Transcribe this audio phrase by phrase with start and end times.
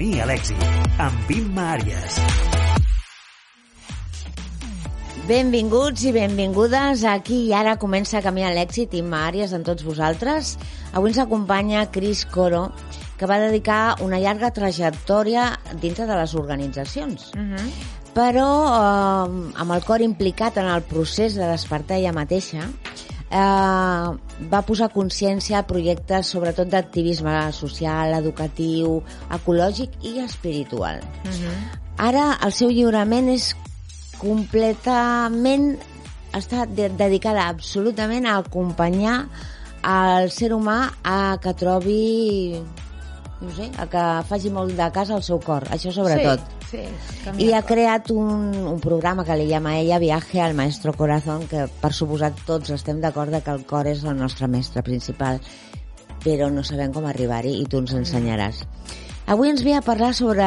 [0.00, 0.62] Camí a l'èxit,
[1.04, 2.14] amb Imma Àries.
[5.28, 7.02] Benvinguts i benvingudes.
[7.04, 10.54] Aquí i ara comença Camí a l'èxit, Imma Àries amb tots vosaltres.
[10.96, 12.62] Avui ens acompanya Cris Coro,
[13.20, 15.50] que va dedicar una llarga trajectòria
[15.84, 17.34] dintre de les organitzacions.
[17.36, 17.68] Uh -huh.
[18.16, 22.72] Però eh, amb el cor implicat en el procés de despertar ella mateixa,
[23.30, 24.08] eh,
[24.52, 31.00] va posar consciència a projectes sobretot d'activisme social, educatiu, ecològic i espiritual.
[31.24, 31.56] Uh -huh.
[31.96, 33.54] Ara el seu lliurament és
[34.18, 35.78] completament
[36.32, 39.28] està de dedicada absolutament a acompanyar
[39.82, 42.62] al ser humà a que trobi
[43.40, 46.42] no sé, a que faci molt de cas al seu cor, això sobretot.
[46.70, 47.32] Sí, sí.
[47.46, 51.66] I ha creat un, un programa que li llama ella Viaje al Maestro Corazón, que
[51.80, 55.40] per suposat tots estem d'acord que el cor és el nostre mestre principal,
[56.24, 58.64] però no sabem com arribar-hi i tu ens ensenyaràs.
[59.30, 60.44] Avui ens ve a parlar sobre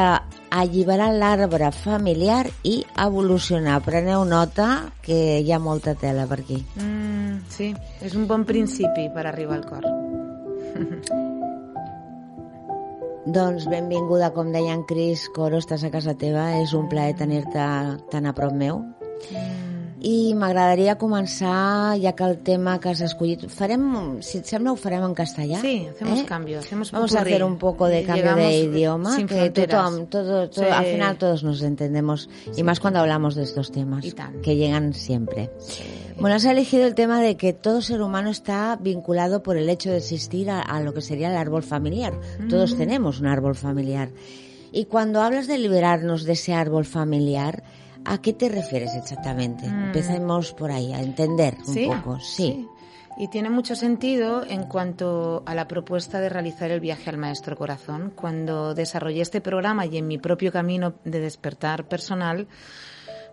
[0.54, 3.80] alliberar l'arbre familiar i evolucionar.
[3.86, 6.60] Preneu nota que hi ha molta tela per aquí.
[6.76, 7.72] Mm, sí,
[8.04, 9.92] és un bon principi per arribar al cor.
[13.24, 16.50] Doncs benvinguda, com deia en Cris Coro, estàs a casa teva.
[16.60, 17.68] És un plaer tenir-te
[18.12, 18.84] tan a prop meu.
[19.32, 19.63] Mm.
[20.04, 23.46] I m'agradaria començar, ja que el tema que has escollit...
[23.48, 23.84] Farem,
[24.20, 25.62] si et sembla, ho farem en castellà.
[25.62, 26.24] Sí, hacemos eh?
[26.28, 29.70] cambio, hacemos Vamos a hacer un poco de cambio de idioma, que fronteras.
[29.70, 30.70] tothom, todo, todo, sí.
[30.70, 34.04] al final todos nos entendemos, sí, y más cuando hablamos de estos temas,
[34.42, 35.50] que llegan siempre.
[35.58, 35.82] Sí.
[36.20, 39.90] Bueno, has elegido el tema de que todo ser humano está vinculado por el hecho
[39.90, 42.12] de existir a, a lo que sería el árbol familiar.
[42.38, 42.48] Mm.
[42.48, 44.10] Todos tenemos un árbol familiar.
[44.70, 47.62] Y cuando hablas de liberarnos de ese árbol familiar,
[48.04, 49.66] ¿A qué te refieres exactamente?
[49.66, 49.84] Mm.
[49.84, 51.86] Empecemos por ahí, a entender un ¿Sí?
[51.86, 52.20] poco.
[52.20, 52.26] Sí.
[52.36, 52.68] sí.
[53.16, 57.56] Y tiene mucho sentido en cuanto a la propuesta de realizar el viaje al Maestro
[57.56, 58.12] Corazón.
[58.14, 62.48] Cuando desarrollé este programa y en mi propio camino de despertar personal,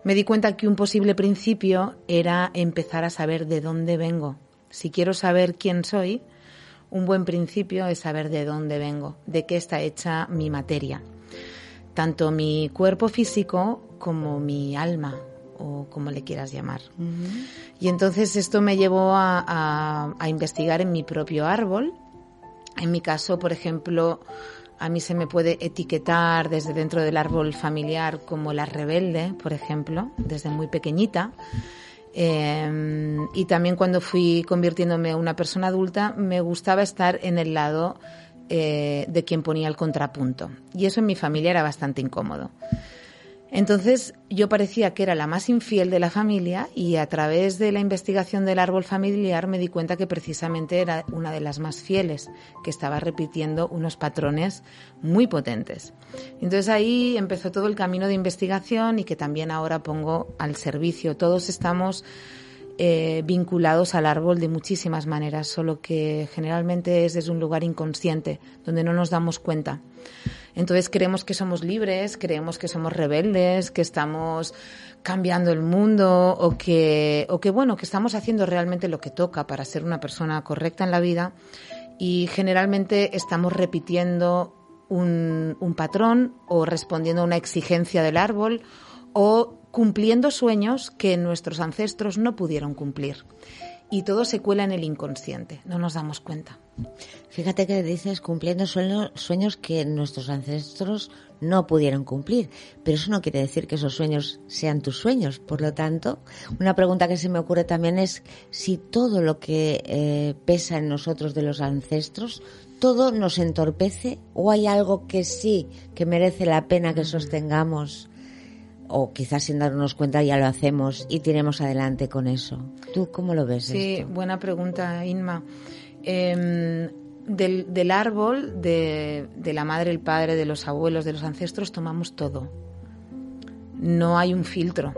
[0.04, 4.36] me di cuenta que un posible principio era empezar a saber de dónde vengo.
[4.70, 6.22] Si quiero saber quién soy,
[6.90, 11.02] un buen principio es saber de dónde vengo, de qué está hecha mi materia.
[11.94, 15.14] Tanto mi cuerpo físico como mi alma
[15.58, 16.80] o como le quieras llamar.
[16.98, 17.46] Uh -huh.
[17.78, 21.92] Y entonces esto me llevó a, a, a, investigar en mi propio árbol.
[22.80, 24.18] En mi caso, por ejemplo,
[24.80, 29.52] a mí se me puede etiquetar desde dentro del árbol familiar como la rebelde, por
[29.52, 31.30] ejemplo, desde muy pequeñita.
[32.12, 37.54] Eh, y también cuando fui convirtiéndome en una persona adulta, me gustaba estar en el
[37.54, 38.00] lado
[38.48, 40.50] eh, de quien ponía el contrapunto.
[40.74, 42.50] Y eso en mi familia era bastante incómodo.
[43.54, 47.70] Entonces yo parecía que era la más infiel de la familia y a través de
[47.70, 51.82] la investigación del árbol familiar me di cuenta que precisamente era una de las más
[51.82, 52.30] fieles,
[52.64, 54.62] que estaba repitiendo unos patrones
[55.02, 55.92] muy potentes.
[56.40, 61.18] Entonces ahí empezó todo el camino de investigación y que también ahora pongo al servicio.
[61.18, 62.04] Todos estamos
[62.84, 68.40] eh, vinculados al árbol de muchísimas maneras, solo que generalmente es desde un lugar inconsciente,
[68.64, 69.80] donde no nos damos cuenta.
[70.56, 74.52] Entonces creemos que somos libres, creemos que somos rebeldes, que estamos
[75.04, 79.46] cambiando el mundo o que, o que bueno, que estamos haciendo realmente lo que toca
[79.46, 81.34] para ser una persona correcta en la vida
[82.00, 84.56] y generalmente estamos repitiendo
[84.88, 88.62] un, un patrón o respondiendo a una exigencia del árbol
[89.12, 93.24] o cumpliendo sueños que nuestros ancestros no pudieron cumplir.
[93.90, 96.58] Y todo se cuela en el inconsciente, no nos damos cuenta.
[97.28, 102.48] Fíjate que dices cumpliendo sueños, sueños que nuestros ancestros no pudieron cumplir,
[102.84, 105.40] pero eso no quiere decir que esos sueños sean tus sueños.
[105.40, 106.20] Por lo tanto,
[106.58, 110.88] una pregunta que se me ocurre también es si todo lo que eh, pesa en
[110.88, 112.42] nosotros de los ancestros,
[112.78, 118.08] todo nos entorpece o hay algo que sí, que merece la pena que sostengamos
[118.92, 122.58] o quizás sin darnos cuenta ya lo hacemos y tiremos adelante con eso.
[122.92, 123.64] ¿Tú cómo lo ves?
[123.64, 124.08] Sí, esto?
[124.12, 125.42] buena pregunta, Inma.
[126.02, 126.90] Eh,
[127.26, 131.72] del, del, árbol, de, de, la madre, el padre, de los abuelos, de los ancestros,
[131.72, 132.50] tomamos todo.
[133.78, 134.92] No hay un filtro.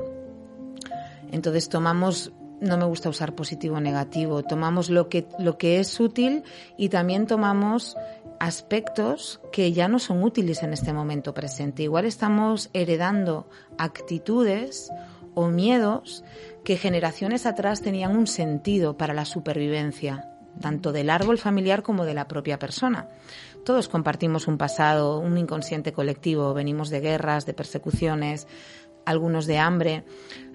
[1.31, 6.01] Entonces tomamos, no me gusta usar positivo o negativo, tomamos lo que, lo que es
[6.01, 6.43] útil
[6.77, 7.97] y también tomamos
[8.45, 11.83] aspectos que ya no son útiles en este momento presente.
[11.83, 13.49] Igual estamos heredando
[13.79, 14.91] actitudes
[15.35, 16.23] o miedos
[16.63, 20.29] que generaciones atrás tenían un sentido para la supervivencia,
[20.61, 23.09] tanto del árbol familiar como de la propia persona.
[23.65, 28.47] Todos compartimos un pasado, un inconsciente colectivo, venimos de guerras, de persecuciones,
[29.07, 30.05] algunos de hambre,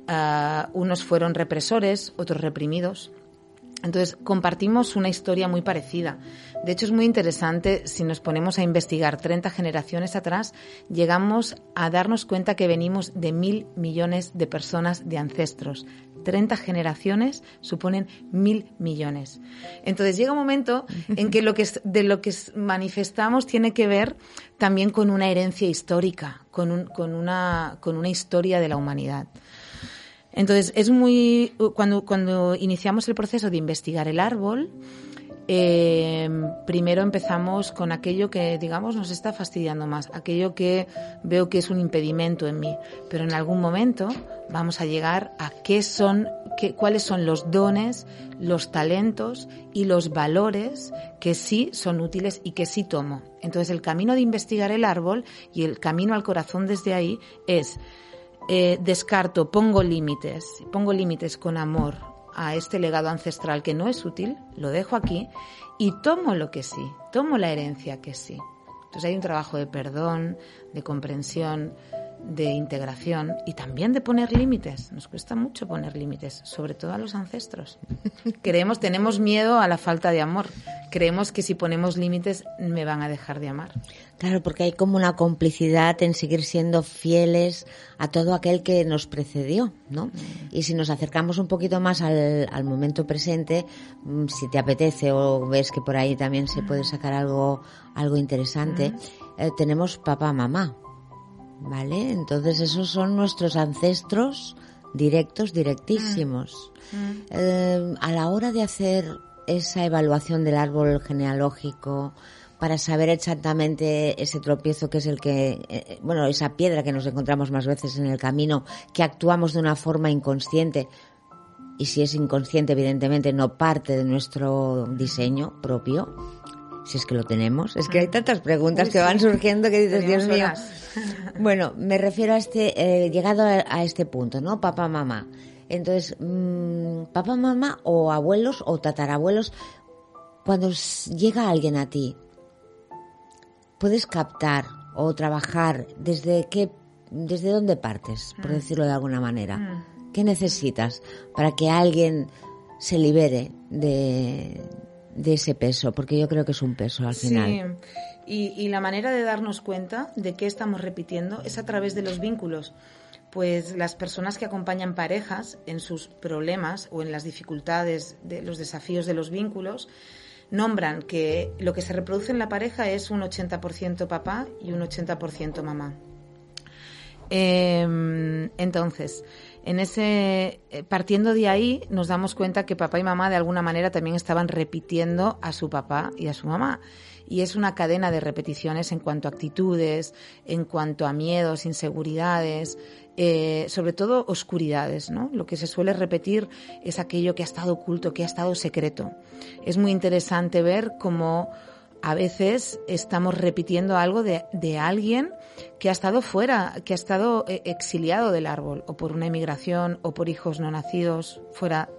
[0.08, 3.12] uh, unos fueron represores, otros reprimidos.
[3.84, 6.20] Entonces, compartimos una historia muy parecida.
[6.66, 10.54] De hecho, es muy interesante, si nos ponemos a investigar 30 generaciones atrás,
[10.90, 15.86] llegamos a darnos cuenta que venimos de mil millones de personas, de ancestros.
[16.24, 19.40] 30 generaciones suponen mil millones.
[19.86, 20.86] Entonces llega un momento
[21.16, 24.18] en que, lo que de lo que manifestamos tiene que ver
[24.58, 29.28] también con una herencia histórica, con, una, con una historia de la humanidad.
[30.31, 31.54] Entonces, es muy.
[31.76, 34.70] Cuando, cuando iniciamos el proceso de investigar el árbol,
[35.52, 36.30] eh,
[36.68, 40.88] primero empezamos con aquello que, digamos, nos está fastidiando más, aquello que
[41.24, 42.78] veo que es un impedimento en mí.
[43.10, 44.10] Pero en algún momento
[44.52, 48.06] vamos a llegar a qué son, qué, cuáles son los dones,
[48.40, 53.24] los talentos y los valores que sí son útiles y que sí tomo.
[53.42, 57.18] Entonces, el camino de investigar el árbol y el camino al corazón desde ahí
[57.48, 57.80] es
[58.51, 61.96] eh, descarto, pongo límites, pongo límites con amor
[62.34, 65.30] a este legado ancestral que no es útil, lo dejo aquí
[65.78, 66.81] y tomo lo que sí,
[67.12, 68.40] tomo la herencia que sí.
[68.86, 70.40] Entonces hay un trabajo de perdón,
[70.74, 71.75] de comprensión,
[72.24, 74.92] de integración y también de poner límites.
[74.92, 77.80] Nos cuesta mucho poner límites, sobre todo a los ancestros.
[78.42, 80.48] Creemos, tenemos miedo a la falta de amor.
[80.92, 83.71] Creemos que si ponemos límites me van a dejar de amar.
[84.18, 87.66] Claro, porque hay como una complicidad en seguir siendo fieles
[87.98, 90.07] a todo aquel que nos precedió, ¿no?
[90.07, 90.12] Mm.
[90.51, 93.66] Y si nos acercamos un poquito más al, al momento presente,
[94.04, 97.62] mm, si te apetece o ves que por ahí también se puede sacar algo,
[97.95, 99.42] algo interesante, mm.
[99.42, 100.75] eh, tenemos papá, mamá.
[101.62, 102.12] ¿Vale?
[102.12, 104.56] Entonces esos son nuestros ancestros
[104.94, 106.72] directos, directísimos.
[106.92, 106.98] Mm.
[106.98, 107.26] Mm.
[107.32, 112.14] Eh, a la hora de hacer esa evaluación del árbol genealógico,
[112.60, 117.06] para saber exactamente ese tropiezo que es el que, eh, bueno, esa piedra que nos
[117.06, 120.90] encontramos más veces en el camino, que actuamos de una forma inconsciente,
[121.78, 126.14] y si es inconsciente, evidentemente no parte de nuestro diseño propio,
[126.90, 127.76] si es que lo tenemos.
[127.76, 130.48] Es que hay tantas preguntas que van surgiendo que dices, Dios mío.
[131.40, 134.60] Bueno, me refiero a este, eh, llegado a, este punto, ¿no?
[134.60, 135.28] Papá, mamá.
[135.70, 139.54] Entonces, mmm, papá, mamá o abuelos o tatarabuelos,
[140.44, 140.72] cuando
[141.16, 142.18] llega alguien a ti,
[143.78, 144.66] puedes captar
[144.96, 146.72] o trabajar desde qué,
[147.12, 148.54] desde dónde partes, por mm.
[148.56, 149.58] decirlo de alguna manera.
[149.58, 150.12] Mm.
[150.12, 151.04] ¿Qué necesitas
[151.36, 152.28] para que alguien
[152.80, 154.60] se libere de,
[155.16, 157.78] de ese peso, porque yo creo que es un peso al final.
[158.26, 162.04] Sí, y, la manera de darnos cuenta de qué estamos repitiendo es a través de
[162.04, 162.74] los vínculos.
[163.32, 168.58] Pues las personas que acompañan parejas en sus problemas o en las dificultades, de los
[168.58, 169.88] desafíos de los vínculos,
[170.52, 174.82] nombran que lo que se reproduce en la pareja es un 80% papá y un
[174.82, 175.96] 80% mamá.
[177.32, 179.24] Em, entonces,
[179.69, 183.62] en ese, eh, partiendo de ahí, nos damos cuenta que papá y mamá de alguna
[183.62, 186.81] manera también estaban repitiendo a su papá y a su mamá.
[187.27, 190.16] Y es una cadena de repeticiones en cuanto a actitudes,
[190.48, 192.80] en cuanto a miedos, inseguridades,
[193.16, 195.30] eh, sobre todo oscuridades, ¿no?
[195.33, 196.50] Lo que se suele repetir
[196.83, 199.12] es aquello que ha estado oculto, que ha estado secreto.
[199.68, 201.51] Es muy interesante ver cómo
[202.01, 205.34] a veces estamos repitiendo algo de, de, alguien
[205.80, 210.00] que ha estado fuera, que ha estado eh, exiliado del árbol, o por una emigración,
[210.01, 211.90] o por hijos no nacidos, fuera,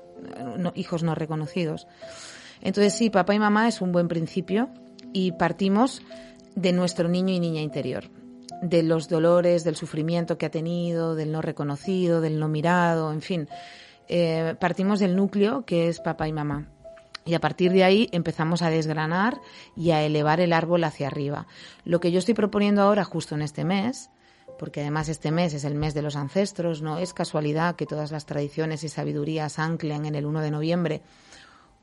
[0.75, 1.87] hijos no reconocidos.
[2.63, 4.69] Entonces sí, papá y mamá es un buen principio
[5.13, 6.03] y partimos
[6.55, 8.05] de nuestro niño y niña interior,
[8.63, 13.23] de los dolores, del sufrimiento que ha tenido, del no reconocido, del no mirado, en
[13.23, 13.49] fin.
[14.09, 16.69] Eh, partimos del núcleo que es papá y mamá.
[17.31, 19.41] Y a partir de ahí empezamos a desgranar
[19.77, 21.47] y a elevar el árbol hacia arriba.
[21.85, 24.11] Lo que yo estoy proponiendo ahora, justo en este mes,
[24.59, 28.11] porque además este mes es el mes de los ancestros, no es casualidad que todas
[28.11, 31.03] las tradiciones y sabidurías anclen en el 1 de noviembre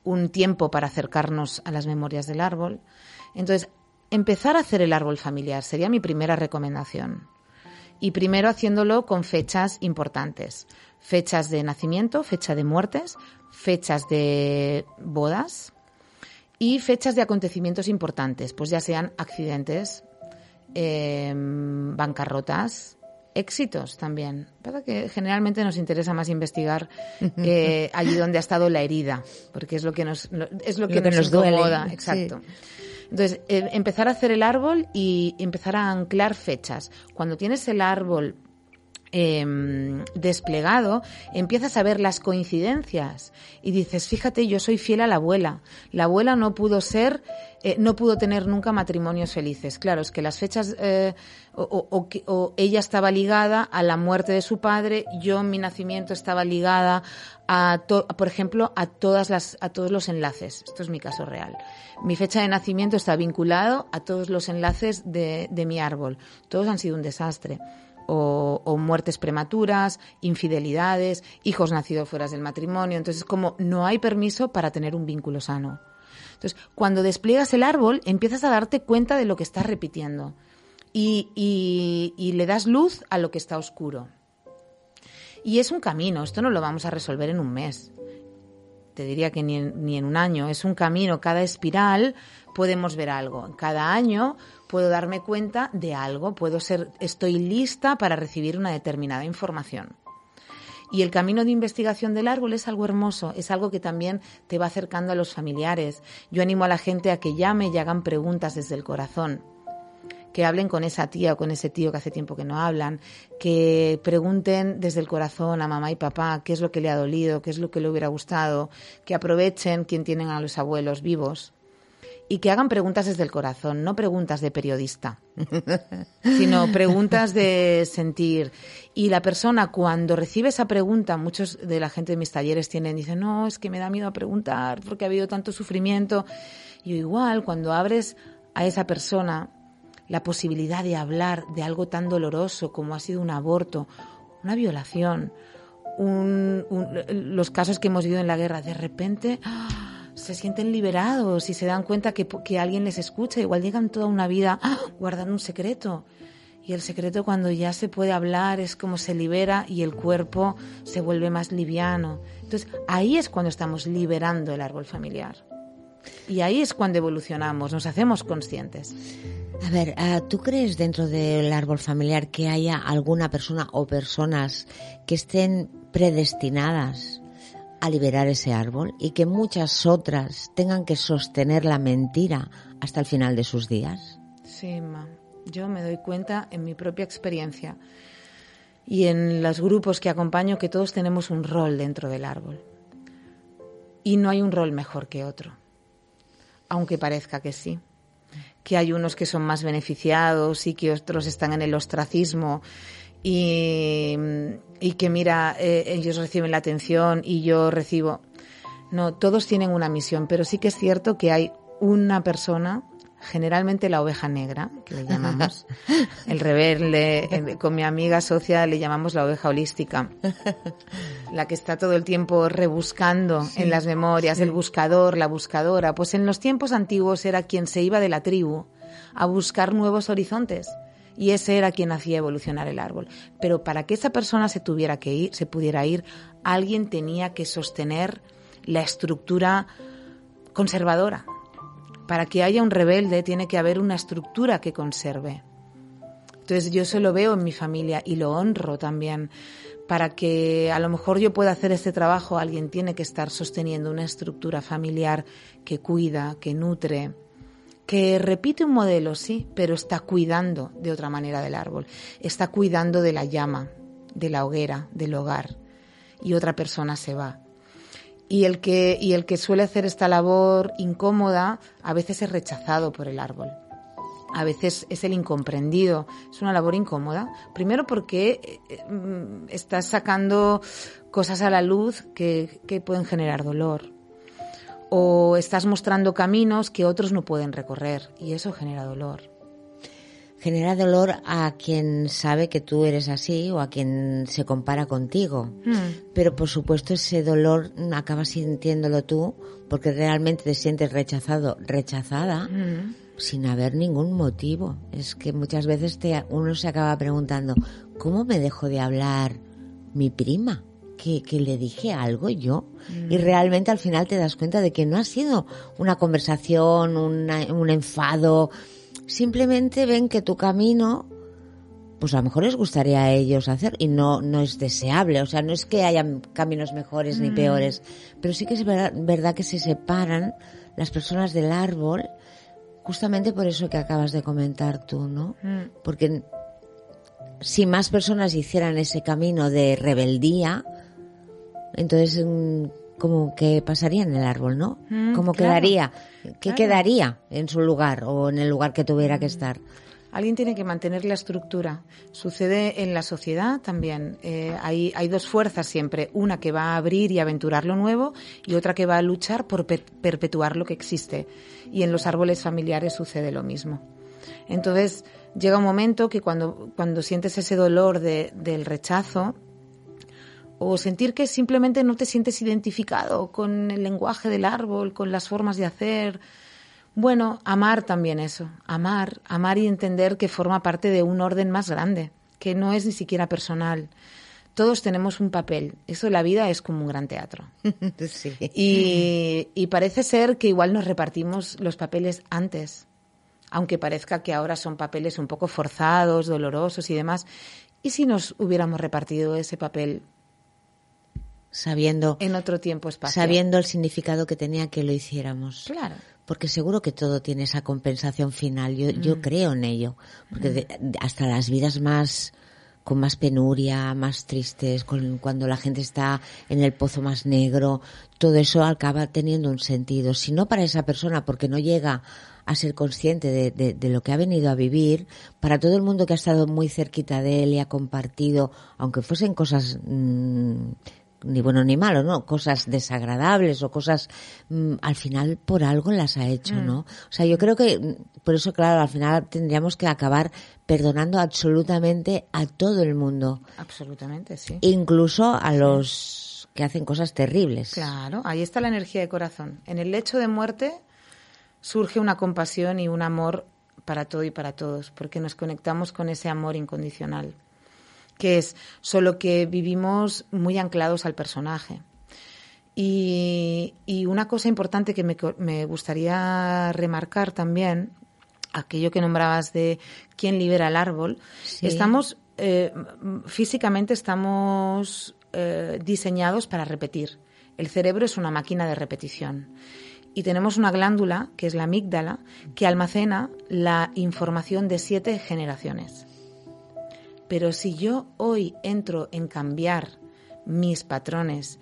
[0.04, 2.80] un tiempo para acercarnos a las memorias del árbol.
[3.34, 3.70] Entonces,
[4.10, 7.26] empezar a hacer el árbol familiar sería mi primera recomendación.
[8.00, 10.66] Y primero haciéndolo con fechas importantes.
[11.00, 13.16] Fechas de nacimiento, fecha de muertes,
[13.50, 15.72] fechas de bodas
[16.58, 20.04] y fechas de acontecimientos importantes, pues ya sean accidentes,
[20.74, 22.98] em, bancarrotas,
[23.34, 24.48] éxitos también.
[24.62, 26.88] Para que generalmente nos interesa más investigar
[27.36, 30.24] eh, allí donde ha estado la herida, porque es lo que nos
[30.64, 31.58] es lo que, nos, duele.
[31.92, 32.40] Exacto.
[33.10, 36.90] Entonces, eh, empezar a hacer el árbol y empezar a anclar fechas.
[37.14, 38.36] Cuando tienes el árbol
[39.10, 45.14] em, desplegado, empiezas a ver las coincidencias y dices, fíjate, yo soy fiel a la
[45.14, 45.62] abuela.
[45.92, 47.22] La abuela no pudo ser,
[47.62, 49.78] eh, no pudo tener nunca matrimonios felices.
[49.78, 51.14] Claro, es que las fechas, eh,
[51.58, 56.44] o, ella estaba ligada a la muerte de su padre, yo en mi nacimiento estaba
[56.44, 57.02] ligada
[57.48, 57.82] a,
[58.16, 60.64] por ejemplo, a todas las, a todos los enlaces.
[60.66, 61.56] Esto es mi caso real.
[62.04, 66.18] Mi fecha de nacimiento está vinculado a todos los enlaces de, de mi árbol.
[66.48, 67.58] Todos han sido un desastre
[68.10, 72.96] o, muertes prematuras, infidelidades, hijos nacidos fuera del matrimonio.
[72.96, 75.80] Entonces, como no hay permiso para tener un vínculo sano.
[76.34, 80.34] Entonces, cuando despliegas el árbol, empiezas a darte cuenta de lo que estás repitiendo
[80.92, 84.08] y, le das luz a lo que está oscuro.
[85.44, 87.92] Y es un camino, esto no lo vamos a resolver en un mes
[88.98, 92.16] te diría que ni en, ni en, un año, es un camino, cada espiral
[92.52, 93.54] podemos ver algo.
[93.56, 99.24] Cada año puedo darme cuenta de algo, puedo ser, estoy lista para recibir una determinada
[99.24, 99.94] información.
[100.90, 104.58] Y el camino de investigación del árbol es algo hermoso, es algo que también te
[104.58, 106.02] va acercando a los familiares.
[106.32, 109.44] Yo animo a la gente a que llame y hagan preguntas desde el corazón
[110.38, 113.00] que hablen con esa tía o con ese tío que hace tiempo que no hablan,
[113.40, 116.96] que pregunten desde el corazón a mamá y papá qué es lo que le ha
[116.96, 118.70] dolido, qué es lo que le hubiera gustado,
[119.04, 121.54] que aprovechen quien tienen a los abuelos vivos
[122.28, 125.18] y que hagan preguntas desde el corazón, no preguntas de periodista,
[126.22, 128.52] sino preguntas de sentir.
[128.94, 132.94] Y la persona cuando recibe esa pregunta, muchos de la gente de mis talleres tienen,
[132.94, 136.24] dicen, no, es que me da miedo a preguntar porque ha habido tanto sufrimiento.
[136.84, 138.16] Y igual, cuando abres
[138.54, 139.50] a esa persona
[140.08, 143.86] la posibilidad de hablar de algo tan doloroso como ha sido un aborto,
[144.42, 145.32] una violación,
[145.98, 149.68] los casos que hemos vivido en la guerra, de repente ¡ah!
[150.14, 153.40] se sienten liberados y se dan cuenta que, que, alguien les escucha.
[153.40, 154.78] Igual llegan toda una vida ¡ah!
[154.98, 156.04] guardando un secreto.
[156.64, 160.54] Y el secreto cuando ya se puede hablar es como se libera y el cuerpo
[160.84, 162.20] se vuelve más liviano.
[162.42, 165.36] Entonces ahí es cuando estamos liberando el árbol familiar.
[166.28, 168.94] Y ahí es cuando evolucionamos, nos hacemos conscientes.
[169.64, 174.66] A ver, ah, ¿tú crees dentro del árbol familiar que haya alguna persona o personas
[175.06, 177.20] que estén predestinadas
[177.80, 182.50] a liberar ese árbol y que muchas otras tengan que sostener la mentira
[182.80, 184.18] hasta el final de sus días?
[184.44, 185.06] Sí, ma.
[185.44, 187.76] Yo me doy cuenta en mi propia experiencia
[188.86, 192.60] y en los grupos que acompaño que todos tenemos un rol dentro del árbol.
[194.04, 195.52] Y no hay un rol mejor que otro,
[196.68, 197.80] aunque parezca que sí
[198.68, 202.60] que hay unos que son más beneficiados y que otros están en el ostracismo
[203.22, 204.18] y,
[204.98, 208.20] que mira, eh, ellos reciben la atención y yo recibo.
[208.92, 212.82] No, todos tienen una misión, pero sí que es cierto que hay una persona
[213.20, 215.66] generalmente la oveja negra, que le llamamos,
[216.26, 220.10] el rebelde, con mi amiga socia le llamamos la oveja holística,
[221.32, 226.14] la que está todo el tiempo rebuscando en las memorias, el buscador, la buscadora, pues
[226.14, 228.66] en los tiempos antiguos era quien se iba de la tribu
[229.14, 230.68] a buscar nuevos horizontes
[231.16, 233.08] y ese era quien hacía evolucionar el árbol.
[233.40, 236.04] Pero para que esa persona se tuviera que ir, se pudiera ir,
[236.44, 238.22] alguien tenía que sostener
[238.64, 239.66] la estructura
[240.52, 241.24] conservadora,
[242.08, 245.44] para que haya un rebelde tiene que haber una estructura que conserve.
[246.32, 249.30] Entonces yo eso lo veo en mi familia y lo honro también.
[249.86, 253.90] Para que a lo mejor yo pueda hacer este trabajo, alguien tiene que estar sosteniendo
[253.90, 255.26] una estructura familiar
[255.64, 257.12] que cuida, que nutre,
[257.86, 261.86] que repite un modelo, sí, pero está cuidando de otra manera del árbol,
[262.20, 263.68] está cuidando de la llama,
[264.14, 265.56] de la hoguera, del hogar,
[266.22, 267.40] y otra persona se va
[268.28, 272.92] y el que y el que suele hacer esta labor incómoda a veces es rechazado
[272.92, 273.50] por el árbol.
[274.34, 276.06] A veces es el incomprendido.
[276.30, 277.32] Es una labor incómoda.
[277.54, 280.60] Primero porque eh, mm, estás sacando
[281.10, 283.90] cosas a la luz que, que pueden generar dolor.
[284.90, 289.37] O estás mostrando caminos que otros no pueden recorrer y eso genera dolor
[290.38, 295.50] genera dolor a quien sabe que tú eres así o a quien se compara contigo.
[295.64, 296.12] Hmm.
[296.14, 299.34] Pero por supuesto ese dolor acabas sintiéndolo tú
[299.68, 302.94] porque realmente te sientes rechazado, rechazada, hmm.
[303.16, 304.76] sin haber ningún motivo.
[304.92, 307.54] Es que muchas veces te, uno se acaba preguntando,
[307.98, 309.40] ¿cómo me dejó de hablar
[309.92, 310.64] mi prima?
[310.96, 312.64] Que, que, le dije algo yo
[313.08, 313.20] y hmm.
[313.20, 315.46] realmente al final te das cuenta de que no ha sido
[315.78, 318.50] una conversación, un enfado,
[319.08, 321.06] simplemente ven que tu camino,
[321.98, 325.20] pues a lo mejor les gustaría a ellos hacer y no, no es deseable.
[325.22, 327.34] O sea, no es que hayan caminos mejores ni mm.
[327.34, 327.82] peores,
[328.20, 330.34] pero sí que es verdad, que se separan
[330.76, 332.08] las personas del árbol
[332.84, 335.36] justamente por eso que acabas de comentar tú, ¿no?
[335.42, 335.70] Mm.
[335.82, 336.22] Porque
[337.40, 340.64] si más personas hicieran ese camino de rebeldía,
[341.74, 342.64] entonces mm,
[342.98, 344.78] como que pasaría en el árbol, ¿no?
[344.90, 345.92] Mm, ¿Cómo claro, quedaría?
[346.22, 346.56] ¿Qué claro.
[346.56, 349.58] quedaría en su lugar o en el lugar que tuviera que estar?
[350.10, 351.82] Alguien tiene que mantener la estructura.
[352.12, 354.16] Sucede en la sociedad también.
[354.22, 356.08] Eh, hay, hay dos fuerzas siempre.
[356.14, 358.14] Una que va a abrir y aventurar lo nuevo
[358.46, 361.26] y otra que va a luchar por per- perpetuar lo que existe.
[361.70, 363.82] Y en los árboles familiares sucede lo mismo.
[364.48, 365.04] Entonces
[365.38, 369.34] llega un momento que cuando, cuando sientes ese dolor de- del rechazo
[370.58, 375.28] o sentir que simplemente no te sientes identificado con el lenguaje del árbol, con las
[375.28, 376.20] formas de hacer,
[376.94, 381.70] bueno, amar también eso, amar, amar y entender que forma parte de un orden más
[381.70, 383.88] grande, que no es ni siquiera personal.
[384.54, 387.44] Todos tenemos un papel, eso la vida es como un gran teatro.
[388.08, 388.34] sí.
[388.40, 392.88] Y, y parece ser que igual nos repartimos los papeles antes,
[393.50, 397.26] aunque parezca que ahora son papeles un poco forzados, dolorosos y demás.
[397.80, 400.02] ¿Y si nos hubiéramos repartido ese papel
[401.50, 403.20] Sabiendo, en otro tiempo espacio?
[403.20, 405.64] sabiendo el significado que tenía que lo hiciéramos.
[405.66, 405.94] Claro.
[406.26, 408.76] Porque seguro que todo tiene esa compensación final.
[408.76, 409.96] Yo, yo creo en ello.
[410.28, 412.32] Porque de- de- hasta las vidas más
[412.84, 417.82] con más penuria, más tristes, con, cuando la gente está en el pozo más negro,
[418.16, 420.14] todo eso acaba teniendo un sentido.
[420.14, 422.02] Si no para esa persona, porque no llega
[422.46, 425.06] a ser consciente de, de- de lo que ha venido a vivir,
[425.38, 429.02] para todo el mundo que ha estado muy cerquita de él y ha compartido, aunque
[429.02, 430.70] fuesen cosas mm,
[431.24, 432.24] ni bueno ni malo, ¿no?
[432.24, 434.08] Cosas desagradables o cosas,
[434.48, 436.80] mm, al final por algo las ha hecho, ¿no?
[436.80, 440.30] O sea, yo creo que, mm, por eso, claro, al final tendríamos que acabar
[440.66, 444.58] perdonando absolutamente a todo el mundo, Absolutamente, sí.
[444.60, 447.72] incluso a los que hacen cosas terribles.
[447.72, 449.60] Claro, ahí está la energía de corazón.
[449.66, 450.72] En el lecho de muerte
[451.60, 453.46] surge una compasión y un amor
[453.84, 457.34] para todo y para todos, porque nos conectamos con ese amor incondicional,
[458.18, 461.80] que es solo que vivimos muy anclados al personaje.
[462.74, 467.92] Y, y una cosa importante que me, me gustaría remarcar también,
[468.52, 469.78] aquello que nombrabas de
[470.16, 471.66] quién libera el árbol, Sí.
[471.66, 472.72] estamos, eh,
[473.26, 477.18] físicamente estamos eh, diseñados para repetir.
[477.56, 479.54] El cerebro es una máquina de repetición.
[480.14, 482.20] Y tenemos una glándula, que es la amígdala,
[482.54, 486.06] que almacena la información de siete generaciones.
[487.28, 489.98] Pero si yo hoy entro en cambiar
[490.46, 491.58] mis patrones,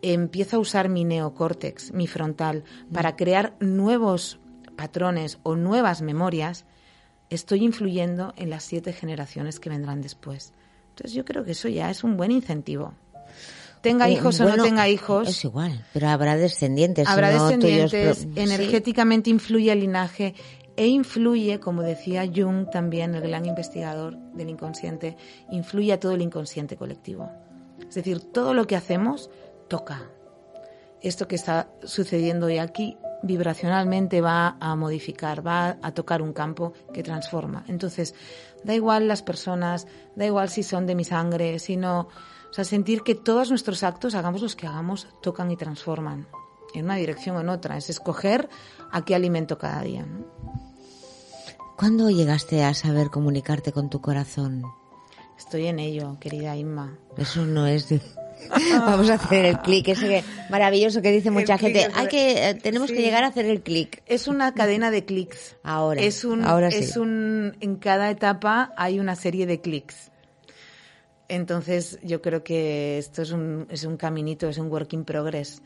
[0.00, 4.38] empiezo a usar mi neocórtex, mi frontal, para crear nuevos
[4.76, 6.64] patrones o nuevas memorias,
[7.30, 10.52] estoy influyendo en las siete generaciones que vendrán después.
[10.90, 12.94] Entonces yo creo que eso ya es un buen incentivo.
[13.80, 17.08] Tenga Eh, hijos o no tenga hijos, Es igual, pero habrá descendientes.
[17.08, 17.48] habrá tuyos
[17.90, 18.30] descendientes, sí.
[18.36, 20.34] energéticamente influye el linaje
[20.76, 25.16] e influye, como decía Jung también, el gran investigador del inconsciente,
[25.50, 27.30] influye a todo el inconsciente colectivo.
[27.80, 29.30] Es decir, todo lo que hacemos
[29.68, 30.10] toca.
[31.00, 36.72] Esto que está sucediendo hoy aquí vibracionalmente va a modificar, va a tocar un campo
[36.92, 37.64] que transforma.
[37.68, 38.14] Entonces,
[38.64, 42.08] da igual las personas, da igual si son de mi sangre, si no...
[42.50, 46.28] O sea, sentir que todos nuestros actos, hagamos los que hagamos, tocan y transforman
[46.74, 47.76] en una dirección o en otra.
[47.76, 48.48] Es escoger
[48.90, 50.06] a qué alimento cada día.
[51.76, 54.62] ¿Cuándo llegaste a saber comunicarte con tu corazón?
[55.38, 56.96] Estoy en ello, querida Inma.
[57.16, 58.00] Eso no es de...
[58.78, 61.88] Vamos a hacer el clic, ese que maravilloso que dice mucha gente.
[61.94, 62.96] Hay que, eh, tenemos sí.
[62.96, 64.02] que llegar a hacer el clic.
[64.06, 65.56] Es una cadena de clics.
[65.62, 66.78] Ahora, Es un, ahora sí.
[66.78, 70.10] es un, en cada etapa hay una serie de clics.
[71.28, 75.62] Entonces, yo creo que esto es un, es un caminito, es un work in progress.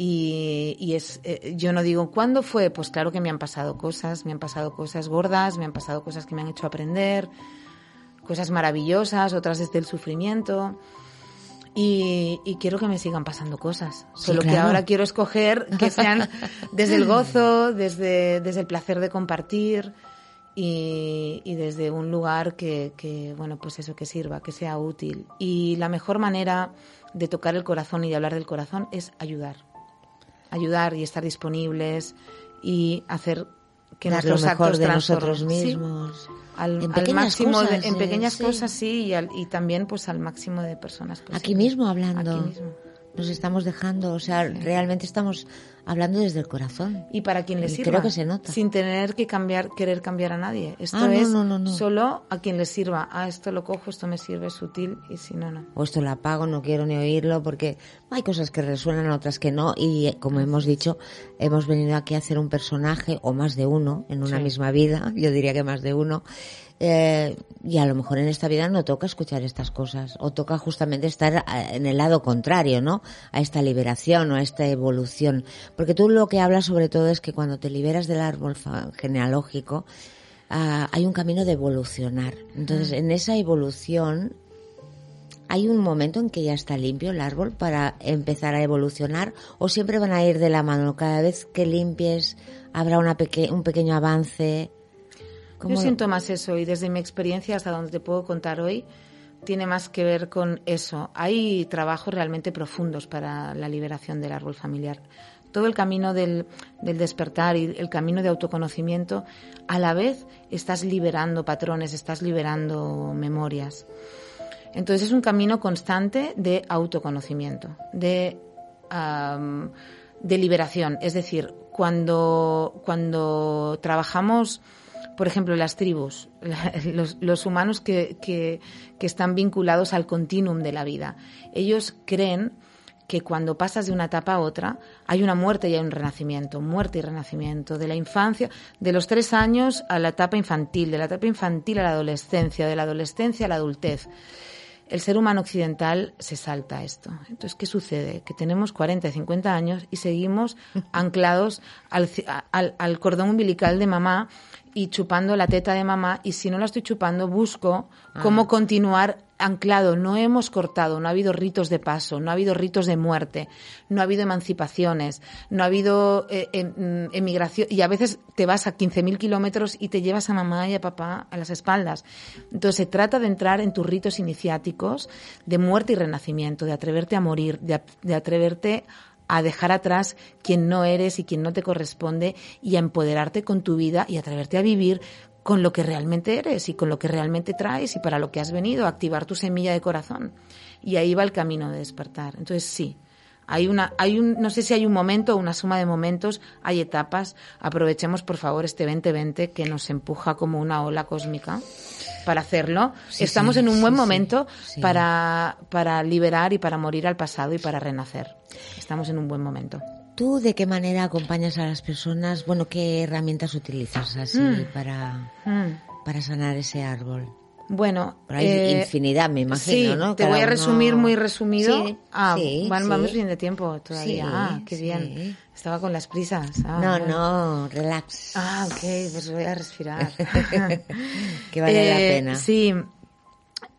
[0.00, 2.70] Y, y es, eh, yo no digo, ¿cuándo fue?
[2.70, 6.04] Pues claro que me han pasado cosas, me han pasado cosas gordas, me han pasado
[6.04, 7.28] cosas que me han hecho aprender,
[8.24, 10.78] cosas maravillosas, otras desde el sufrimiento.
[11.74, 14.06] Y, y quiero que me sigan pasando cosas.
[14.14, 14.68] Sí, Solo que claro.
[14.68, 16.28] ahora quiero escoger que sean
[16.72, 19.92] desde el gozo, desde, desde el placer de compartir
[20.54, 25.26] y, y desde un lugar que, que, bueno, pues eso, que sirva, que sea útil.
[25.40, 26.72] Y la mejor manera
[27.14, 29.67] de tocar el corazón y de hablar del corazón es ayudar.
[30.50, 32.14] Ayudar y estar disponibles
[32.62, 33.46] y hacer
[33.98, 36.28] que Dar lo nuestros mejor actos de nosotros Sí, mismos.
[36.56, 38.44] al, En al máximo de- cosas, en eh, pequeñas sí.
[38.44, 42.20] cosas sí y, al- y también pues al máximo de personas Aquí mismo hablando.
[42.36, 42.66] Aquí mismo.
[43.18, 45.46] Nos estamos dejando, o sea, realmente estamos
[45.84, 47.06] hablando desde el corazón.
[47.12, 48.52] y para quien le sirva creo que se nota.
[48.52, 51.72] sin tener que cambiar querer cambiar a nadie esto Ah, es no, no, no.
[51.72, 55.16] solo a quien le sirva ah esto lo cojo esto me sirve es sutil y
[55.16, 57.78] si no no o esto lo apago, no quiero ni oírlo, porque
[58.10, 60.98] hay cosas que resuenan, otras que no, y eh, como hemos dicho,
[61.38, 64.42] hemos venido aquí a hacer un personaje, o más de uno, en una Sí.
[64.42, 66.22] misma vida, yo diría que más de uno,
[66.80, 70.58] eh, y a lo mejor en esta vida no toca escuchar estas cosas, o toca
[70.58, 73.02] justamente estar eh, en el lado contrario, ¿no?
[73.32, 75.44] A esta liberación o a esta evolución.
[75.76, 78.56] Porque tú lo que hablas sobre todo es que cuando te liberas del árbol
[78.96, 79.84] genealógico,
[80.50, 82.34] ah, hay un camino de evolucionar.
[82.54, 84.34] Entonces, en esa evolución
[85.50, 89.70] ¿Hay un momento en que ya está limpio el árbol para empezar a evolucionar o
[89.70, 90.94] siempre van a ir de la mano?
[90.94, 92.36] Cada vez que limpies
[92.74, 93.16] habrá una
[93.50, 94.70] un pequeño avance.
[95.66, 98.84] Yo siento más eso y desde mi experiencia hasta donde te puedo contar hoy
[99.44, 101.10] tiene más que ver con eso.
[101.14, 105.00] Hay trabajos realmente profundos para la liberación del árbol familiar.
[105.52, 106.46] Todo el camino del,
[106.82, 109.24] del despertar y el camino de autoconocimiento,
[109.66, 113.86] a la vez estás liberando patrones, estás liberando memorias.
[114.74, 118.38] Entonces es un camino constante de autoconocimiento, de,
[120.20, 120.98] de liberación.
[121.00, 124.60] Es decir, cuando, cuando trabajamos,
[125.18, 126.28] por ejemplo, las tribus,
[127.20, 128.60] los, humanos que, que,
[129.00, 131.16] están vinculados al continuum de la vida,
[131.52, 132.52] ellos creen
[133.08, 134.78] que cuando pasas de una etapa a otra
[135.08, 139.08] hay una muerte y hay un renacimiento, muerte y renacimiento, de la infancia, de los
[139.08, 142.84] tres años a la etapa infantil, de la etapa infantil a la adolescencia, de la
[142.84, 144.08] adolescencia a la adultez
[144.90, 147.10] el ser humano occidental se salta esto.
[147.28, 148.22] Entonces, ¿qué sucede?
[148.24, 150.56] Que tenemos 40, 50 años y seguimos
[150.92, 152.08] anclados al,
[152.50, 154.28] al, cordón umbilical de mamá
[154.78, 157.88] y chupando la teta de mamá y si no la estoy chupando busco
[158.22, 158.46] cómo ah.
[158.46, 162.86] continuar anclado, no hemos cortado, no ha habido ritos de paso, no ha habido ritos
[162.86, 163.48] de muerte,
[163.88, 168.66] no ha habido emancipaciones, no ha habido eh, em, emigración y a veces te vas
[168.66, 172.04] a 15.000 kilómetros y te llevas a mamá y a papá a las espaldas.
[172.52, 175.08] Entonces se trata de entrar en tus ritos iniciáticos
[175.46, 179.07] de muerte y renacimiento, de atreverte a morir, de, de atreverte a
[179.42, 183.76] dejar atrás quien no eres y quien no te corresponde y a empoderarte con tu
[183.76, 185.00] vida y atreverte a vivir
[185.42, 188.40] con lo que realmente eres y con lo que realmente traes y para lo que
[188.40, 190.32] has venido, a activar tu semilla de corazón.
[190.82, 192.34] Y ahí va el camino de despertar.
[192.36, 192.96] Entonces sí,
[193.48, 196.42] hay una, hay un, no sé si hay un momento o una suma de momentos,
[196.62, 197.34] hay etapas.
[197.58, 201.58] Aprovechemos por favor este 2020 que nos empuja como una ola cósmica
[202.26, 202.92] para hacerlo.
[203.18, 204.46] Estamos en un buen momento
[204.82, 208.36] para, para liberar y para morir al pasado y para renacer.
[208.76, 209.80] Estamos en un buen momento.
[210.14, 212.44] ¿Tú de qué manera acompañas a las personas?
[212.44, 214.72] Bueno, ¿qué herramientas utilizas así mm.
[214.74, 216.04] para, mm.
[216.04, 217.32] para sanar ese árbol?
[217.68, 220.16] Bueno, hay eh, infinidad, me imagino, sí, ¿no?
[220.16, 221.86] Te voy a resumir muy resumido.
[221.86, 222.36] Sí, ah,
[222.68, 224.24] vamos bien de tiempo todavía.
[224.26, 225.36] ah, qué bien.
[225.54, 226.50] Estaba con las prisas.
[226.64, 228.36] Ah, no, no, relax.
[228.36, 228.80] Ah, ok,
[229.12, 230.10] pues voy a respirar.
[231.50, 232.34] que vale la eh, pena.
[232.36, 232.74] Sí.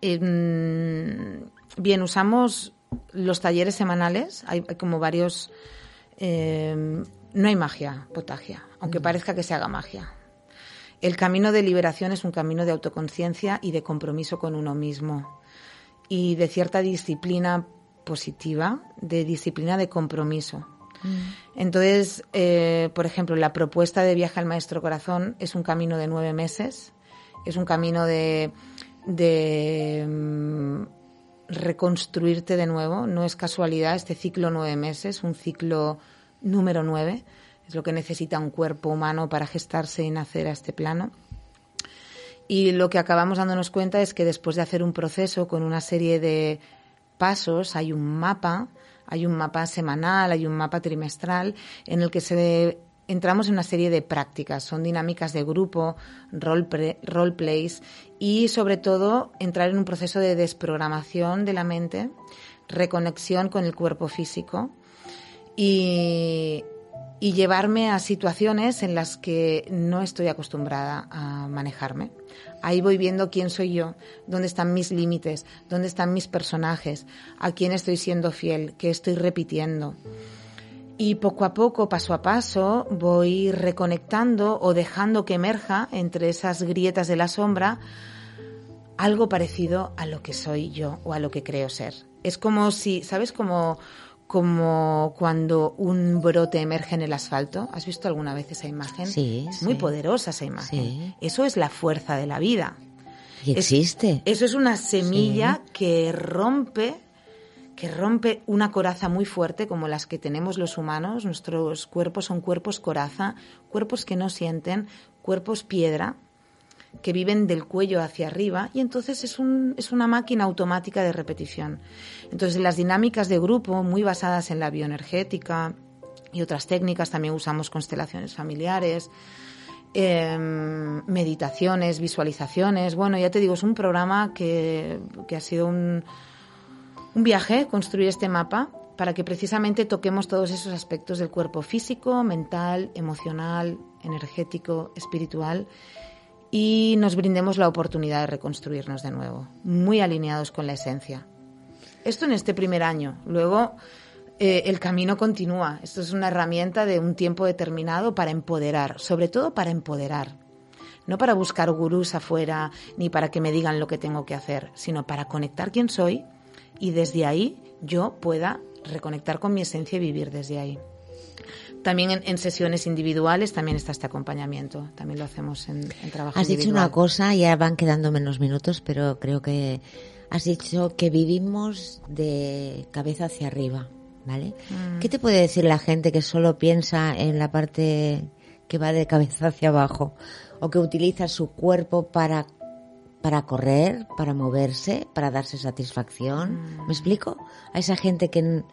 [0.02, 1.42] Em,
[1.78, 2.74] bien, usamos
[3.12, 4.44] los talleres semanales.
[4.48, 5.52] hay como varios
[6.20, 9.04] Em, no hay magia, potagia, aunque mm.
[9.04, 10.12] parezca que se haga magia.
[11.02, 15.40] El camino de liberación es un camino de autoconciencia y de compromiso con uno mismo
[16.10, 17.68] y de cierta disciplina
[18.04, 20.68] positiva, de disciplina de compromiso.
[21.04, 21.60] Mm.
[21.60, 26.08] Entonces, eh, por ejemplo, la propuesta de viaje al maestro corazón es un camino de
[26.08, 26.94] nueve meses,
[27.46, 28.52] es un camino de,
[29.06, 30.84] de mm,
[31.48, 33.08] reconstruirte de nuevo.
[33.08, 36.00] No es casualidad este ciclo nueve meses, un ciclo
[36.42, 37.24] número nueve.
[37.70, 41.12] Es lo que necesita un cuerpo humano para gestarse y nacer a este plano.
[42.48, 45.80] Y lo que acabamos dándonos cuenta es que después de hacer un proceso con una
[45.80, 46.60] serie de
[47.20, 48.70] pasos, hay un mapa,
[49.06, 51.54] hay un mapa semanal, hay un mapa trimestral
[51.86, 55.96] en el que entramos en una serie de prácticas, son dinámicas de grupo,
[56.32, 57.84] role, role plays
[58.18, 62.10] y sobre todo entrar en un proceso de desprogramación de la mente,
[62.68, 64.72] reconexión con el cuerpo físico
[65.56, 66.64] y,
[67.20, 72.12] y llevarme a situaciones en las que no estoy acostumbrada a manejarme.
[72.62, 73.96] Ahí voy viendo quién soy yo,
[74.28, 77.06] dónde están mis límites, dónde están mis personajes,
[77.38, 79.96] a quién estoy siendo fiel, qué estoy repitiendo.
[80.98, 86.64] Y poco a poco, paso a paso, voy reconectando o dejando que emerja entre esas
[86.64, 87.80] grietas de la sombra
[88.98, 91.94] algo parecido a lo que soy yo o a lo que creo ser.
[92.22, 93.32] Es como si, ¿sabes?
[93.32, 93.80] Como,
[94.30, 97.68] como cuando un brote emerge en el asfalto.
[97.74, 99.08] ¿Has visto alguna vez esa imagen?
[99.08, 99.48] Sí.
[99.50, 101.16] Es muy poderosa esa imagen.
[101.20, 102.76] Eso es la fuerza de la vida.
[103.44, 104.22] Y existe.
[104.26, 107.02] eso es una semilla que rompe
[107.76, 111.26] que rompe una coraza muy fuerte como las que tenemos los humanos.
[111.26, 113.34] Nuestros cuerpos son cuerpos coraza,
[113.72, 114.90] cuerpos que no sienten,
[115.24, 116.18] cuerpos piedra,
[117.02, 121.12] que viven del cuello hacia arriba y entonces es, un, es una máquina automática de
[121.12, 121.80] repetición.
[122.32, 125.76] Entonces las dinámicas de grupo, muy basadas en la bioenergética
[126.34, 129.10] y otras técnicas, también usamos constelaciones familiares,
[129.94, 132.96] em, meditaciones, visualizaciones.
[132.96, 136.04] Bueno, ya te digo, es un programa que, que ha sido un,
[137.16, 142.22] un viaje construir este mapa para que precisamente toquemos todos esos aspectos del cuerpo físico,
[142.26, 145.68] mental, emocional, energético, espiritual
[146.52, 151.28] y nos brindemos la oportunidad de reconstruirnos de nuevo, muy alineados con la esencia.
[152.04, 153.18] Esto en este primer año.
[153.26, 153.76] Luego
[154.40, 155.80] eh, el camino continúa.
[155.84, 160.38] Esto es una herramienta de un tiempo determinado para empoderar, sobre todo para empoderar.
[161.08, 164.72] No para buscar gurús afuera ni para que me digan lo que tengo que hacer,
[164.76, 166.24] sino para conectar quién soy
[166.80, 170.80] y desde ahí yo pueda reconectar con mi esencia y vivir desde ahí.
[171.84, 174.90] También en, sesiones individuales también está este acompañamiento.
[174.96, 178.82] También lo hacemos en, en trabajo Has dicho una cosa, ya van quedando menos minutos,
[178.82, 179.82] pero creo que
[180.30, 183.88] has dicho que vivimos de cabeza hacia arriba,
[184.26, 184.54] ¿vale?
[184.70, 185.00] Mm.
[185.00, 188.30] ¿Qué te puede decir la gente que solo piensa en la parte
[188.68, 190.14] que va de cabeza hacia abajo
[190.60, 192.46] o que utiliza su cuerpo para
[193.22, 196.62] para correr, para moverse, para darse satisfacción.
[196.62, 196.92] ¿Me mm.
[196.92, 197.38] explico?
[197.74, 198.64] A esa gente que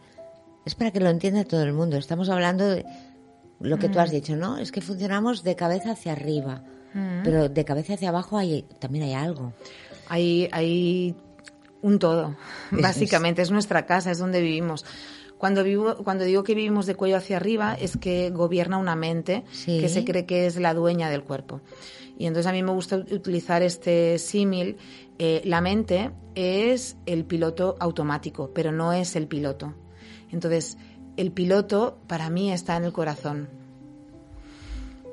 [0.66, 1.96] es para que lo entienda todo el mundo.
[1.96, 2.84] Estamos hablando de
[3.60, 4.12] lo que tú has mm.
[4.12, 4.58] dicho, ¿no?
[4.58, 7.22] Es que funcionamos de cabeza hacia arriba, mm.
[7.22, 9.52] pero de cabeza hacia abajo hay, también hay algo.
[10.08, 11.14] Hay, hay
[11.82, 12.36] un todo,
[12.72, 13.42] básicamente.
[13.42, 13.52] Es.
[13.52, 14.84] nuestra casa, es donde vivimos.
[15.38, 19.44] Cuando, vivo, cuando digo que vivimos de cuello hacia arriba es que gobierna una mente
[19.66, 21.60] que se cree que es la dueña del cuerpo.
[22.18, 24.78] Y entonces a mí me gusta utilizar este símil.
[25.18, 29.74] Eh, la mente es el piloto automático, pero no es el piloto.
[30.30, 30.78] Entonces,
[31.16, 33.48] el piloto para mí está en el corazón.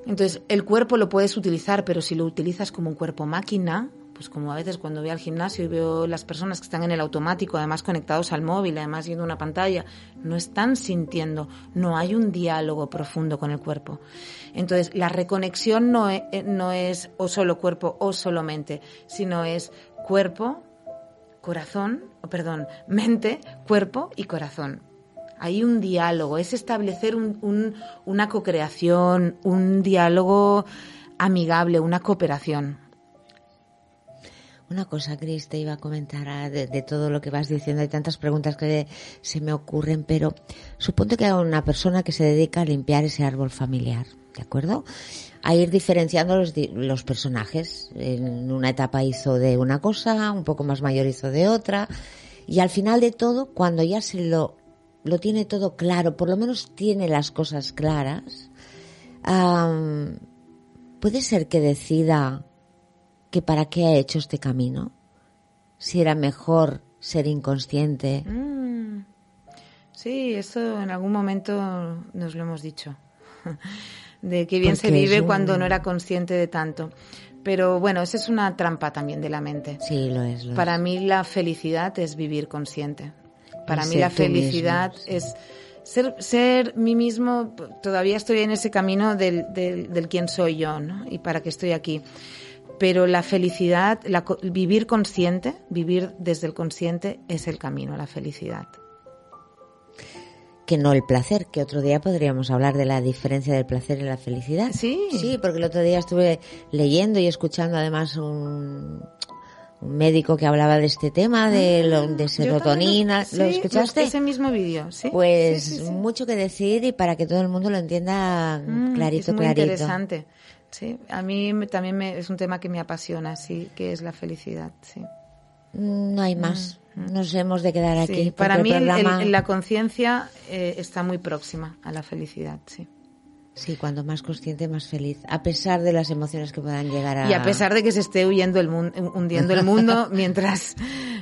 [0.05, 4.29] Entonces, el cuerpo lo puedes utilizar, pero si lo utilizas como un cuerpo máquina, pues
[4.29, 6.99] como a veces cuando voy al gimnasio y veo las personas que están en el
[6.99, 9.85] automático, además conectados al móvil, además viendo una pantalla,
[10.23, 13.99] no están sintiendo, no hay un diálogo profundo con el cuerpo.
[14.53, 19.45] Entonces, la reconexión no es, eh, no es o solo cuerpo o solo mente, sino
[19.45, 19.71] es
[20.05, 20.63] cuerpo,
[21.41, 24.92] corazón, o perdón, mente, cuerpo y corazón.
[25.43, 27.75] Hay un diálogo, es establecer un, un,
[28.05, 30.63] una co-creación, un diálogo
[31.17, 32.77] amigable, una cooperación.
[34.69, 37.81] Una cosa, Cris, te iba a comentar ah, de, todo lo que vas diciendo.
[37.81, 38.87] Hay tantas preguntas que
[39.21, 40.33] se me ocurren, pero
[40.77, 44.85] suponte que hay una persona que se dedica a limpiar ese árbol familiar, ¿de acuerdo?
[45.41, 47.89] A ir diferenciando los, los personajes.
[47.95, 51.89] En una etapa hizo de una cosa, un poco más mayor hizo de otra.
[52.47, 54.55] Y al final de todo, cuando ya se lo,
[55.03, 58.49] lo tiene todo claro, por lo menos tiene las cosas claras,
[60.99, 62.45] puede ser que decida
[63.29, 64.91] que para qué ha hecho este camino.
[65.77, 68.23] Si era mejor ser inconsciente.
[68.25, 69.05] Mm.
[69.91, 72.95] Sí, eso en algún momento nos lo hemos dicho.
[74.21, 76.91] de que bien se vive cuando no era consciente de tanto.
[77.43, 79.77] Pero bueno, esa es una trampa también de la mente.
[79.81, 80.45] Sí, lo es.
[80.45, 83.11] Para mí la felicidad es vivir consciente.
[83.65, 85.35] Para mí la felicidad es
[85.83, 87.55] ser, ser mí mismo.
[87.81, 91.05] Todavía estoy en ese camino del, del, del quién soy yo, ¿no?
[91.09, 92.01] Y para qué estoy aquí
[92.79, 98.07] pero la felicidad, la, vivir consciente, vivir desde el consciente es el camino a la
[98.07, 98.67] felicidad.
[100.65, 104.03] Que no el placer, que otro día podríamos hablar de la diferencia del placer y
[104.03, 104.71] la felicidad.
[104.73, 104.99] Sí.
[105.11, 106.39] Sí, porque el otro día estuve
[106.71, 109.03] leyendo y escuchando además un,
[109.85, 113.25] médico que hablaba de este tema, de, lo, de serotonina.
[113.33, 114.03] ¿Lo, escuchaste?
[114.03, 115.09] Ese mismo vídeo, sí.
[115.11, 119.37] Pues mucho que decir y para que todo el mundo lo entienda mm, clarito, es
[119.37, 120.25] muy interesante.
[120.71, 124.11] Sí, a mí también me, es un tema que me apasiona, sí, que es la
[124.11, 125.01] felicidad, sí.
[125.73, 126.79] No hay más.
[126.95, 127.13] Mm, mm.
[127.13, 128.31] Nos hemos de quedar aquí.
[128.31, 132.87] Para mí la conciencia eh, está muy próxima a la felicidad, sí.
[133.55, 137.29] Sí, cuando más consciente, más feliz, a pesar de las emociones que puedan llegar a...
[137.29, 140.75] Y a pesar de que se esté huyendo el mundo, hundiendo el mundo mientras,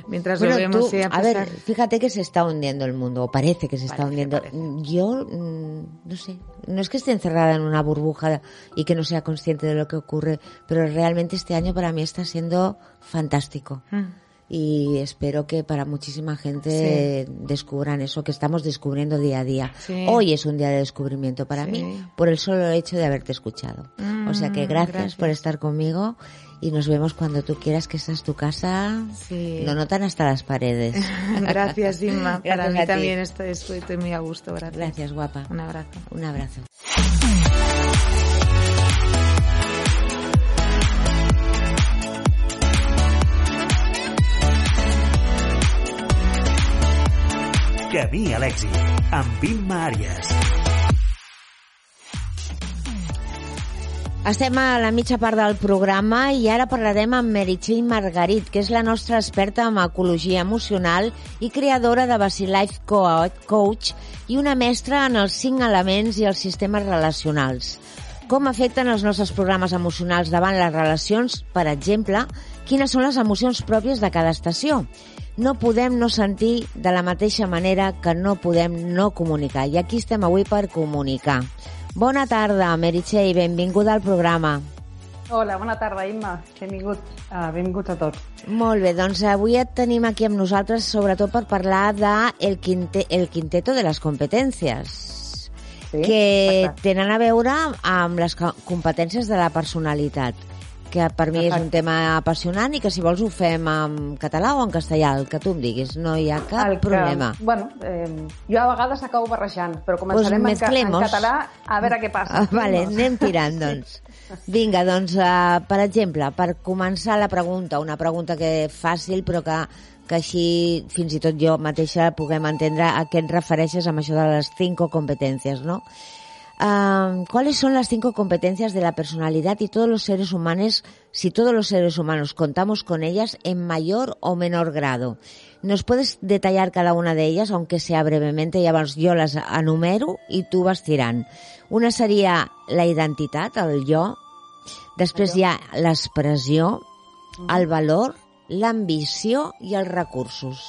[0.08, 0.90] mientras lo vemos.
[1.10, 4.40] a, ver, fíjate que se está hundiendo el mundo, o parece que se está hundiendo.
[4.82, 8.40] Yo, mm, no sé, no es que esté encerrada en una burbuja
[8.76, 12.00] y que no sea consciente de lo que ocurre, pero realmente este año para mí
[12.00, 13.82] está siendo fantástico.
[13.90, 14.21] Mm
[14.54, 19.72] y espero que para muchísima gente descubran eso que estamos descubriendo día a día.
[20.08, 23.90] Hoy es un día de descubrimiento para mí por el solo hecho de haberte escuchado.
[24.28, 26.16] o sea que mm, gracias, por estar conmigo
[26.60, 29.02] y nos vemos cuando tú quieras que esta es tu casa.
[29.30, 30.96] Lo notan hasta las paredes.
[31.40, 32.42] gracias, Inma.
[32.42, 34.52] para mí también estoy, estoy, muy a gusto.
[34.52, 34.76] Gracias.
[34.76, 35.46] Gracias, guapa.
[35.48, 35.98] Un abrazo.
[36.10, 36.60] Un abrazo.
[47.92, 48.76] Camí a l'èxit,
[49.12, 50.30] amb Imma Àries.
[54.30, 58.72] Estem a la mitja part del programa i ara parlarem amb Meritxell Margarit, que és
[58.72, 61.10] la nostra experta en ecologia emocional
[61.44, 63.92] i creadora de Basilife Coach
[64.32, 67.74] i una mestra en els cinc elements i els sistemes relacionals.
[68.24, 71.42] Com afecten els nostres programes emocionals davant les relacions?
[71.52, 72.24] Per exemple,
[72.64, 74.86] quines són les emocions pròpies de cada estació?
[75.36, 79.64] No podem no sentir de la mateixa manera que no podem no comunicar.
[79.68, 81.40] I aquí estem avui per comunicar.
[81.94, 84.58] Bona tarda, Meritxell, benvinguda al programa.
[85.32, 86.34] Hola, bona tarda, Imma.
[86.60, 88.18] Benvingut, uh, benvinguts a tots.
[88.48, 92.12] Molt bé, doncs avui et tenim aquí amb nosaltres sobretot per parlar de
[92.44, 94.98] el, quinte, el quinteto de les competències
[95.92, 96.20] Sí, que
[96.62, 96.82] exacte.
[96.82, 97.52] tenen a veure
[97.84, 100.34] amb les co- competències de la personalitat
[100.92, 104.50] que per mi és un tema apassionant i que si vols ho fem en català
[104.58, 107.30] o en castellà, el que tu em diguis, no hi ha cap El que- problema.
[107.40, 108.04] Bueno, eh,
[108.48, 111.02] jo a vegades acabo barrejant, però començarem en, ca en mezclemos.
[111.08, 111.32] català
[111.66, 112.42] a veure què passa.
[112.42, 114.02] Ah, vale, anem tirant, doncs.
[114.46, 119.58] Vinga, doncs, uh, per exemple, per començar la pregunta, una pregunta que fàcil, però que,
[120.08, 124.14] que així fins i tot jo mateixa puguem entendre a què et refereixes amb això
[124.18, 125.80] de les cinco competències, ¿no?
[126.62, 131.32] Uh, ¿Cuáles son las cinco competencias de la personalidad y todos los seres humanos, si
[131.32, 135.18] todos los seres humanos contamos con ellas en mayor o menor grado?
[135.62, 138.60] ¿Nos puedes detallar cada una de ellas, aunque sea brevemente?
[138.60, 141.26] Y llavors jo les enumero i tu vas tirant.
[141.68, 144.14] Una seria la identitat, el jo.
[144.98, 146.78] Després hi ha l'expressió,
[147.50, 148.14] el valor,
[148.46, 150.62] l'ambició i els recursos.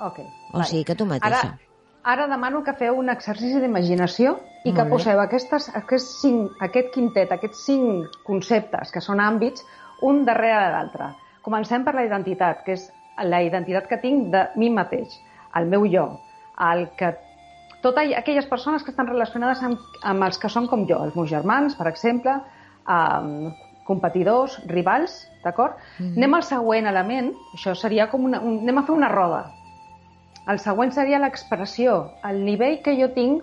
[0.00, 1.54] Ok, O sigui que tu mateixa.
[1.54, 1.69] Ara,
[2.02, 7.32] ara demano que feu un exercici d'imaginació i que poseu aquestes, aquests cinc, aquest quintet,
[7.32, 9.64] aquests cinc conceptes, que són àmbits,
[10.02, 11.10] un darrere de l'altre.
[11.44, 12.86] Comencem per la identitat, que és
[13.24, 15.16] la identitat que tinc de mi mateix,
[15.56, 16.06] el meu jo,
[16.70, 17.14] el que
[17.82, 21.30] totes aquelles persones que estan relacionades amb, amb els que són com jo, els meus
[21.30, 22.36] germans, per exemple,
[22.88, 23.50] um,
[23.88, 25.76] competidors, rivals, d'acord?
[25.98, 26.16] Mm -hmm.
[26.16, 28.40] Anem al següent element, això seria com una...
[28.40, 29.59] Un, anem a fer una roda.
[30.50, 33.42] El següent seria l'expressió, el nivell que jo tinc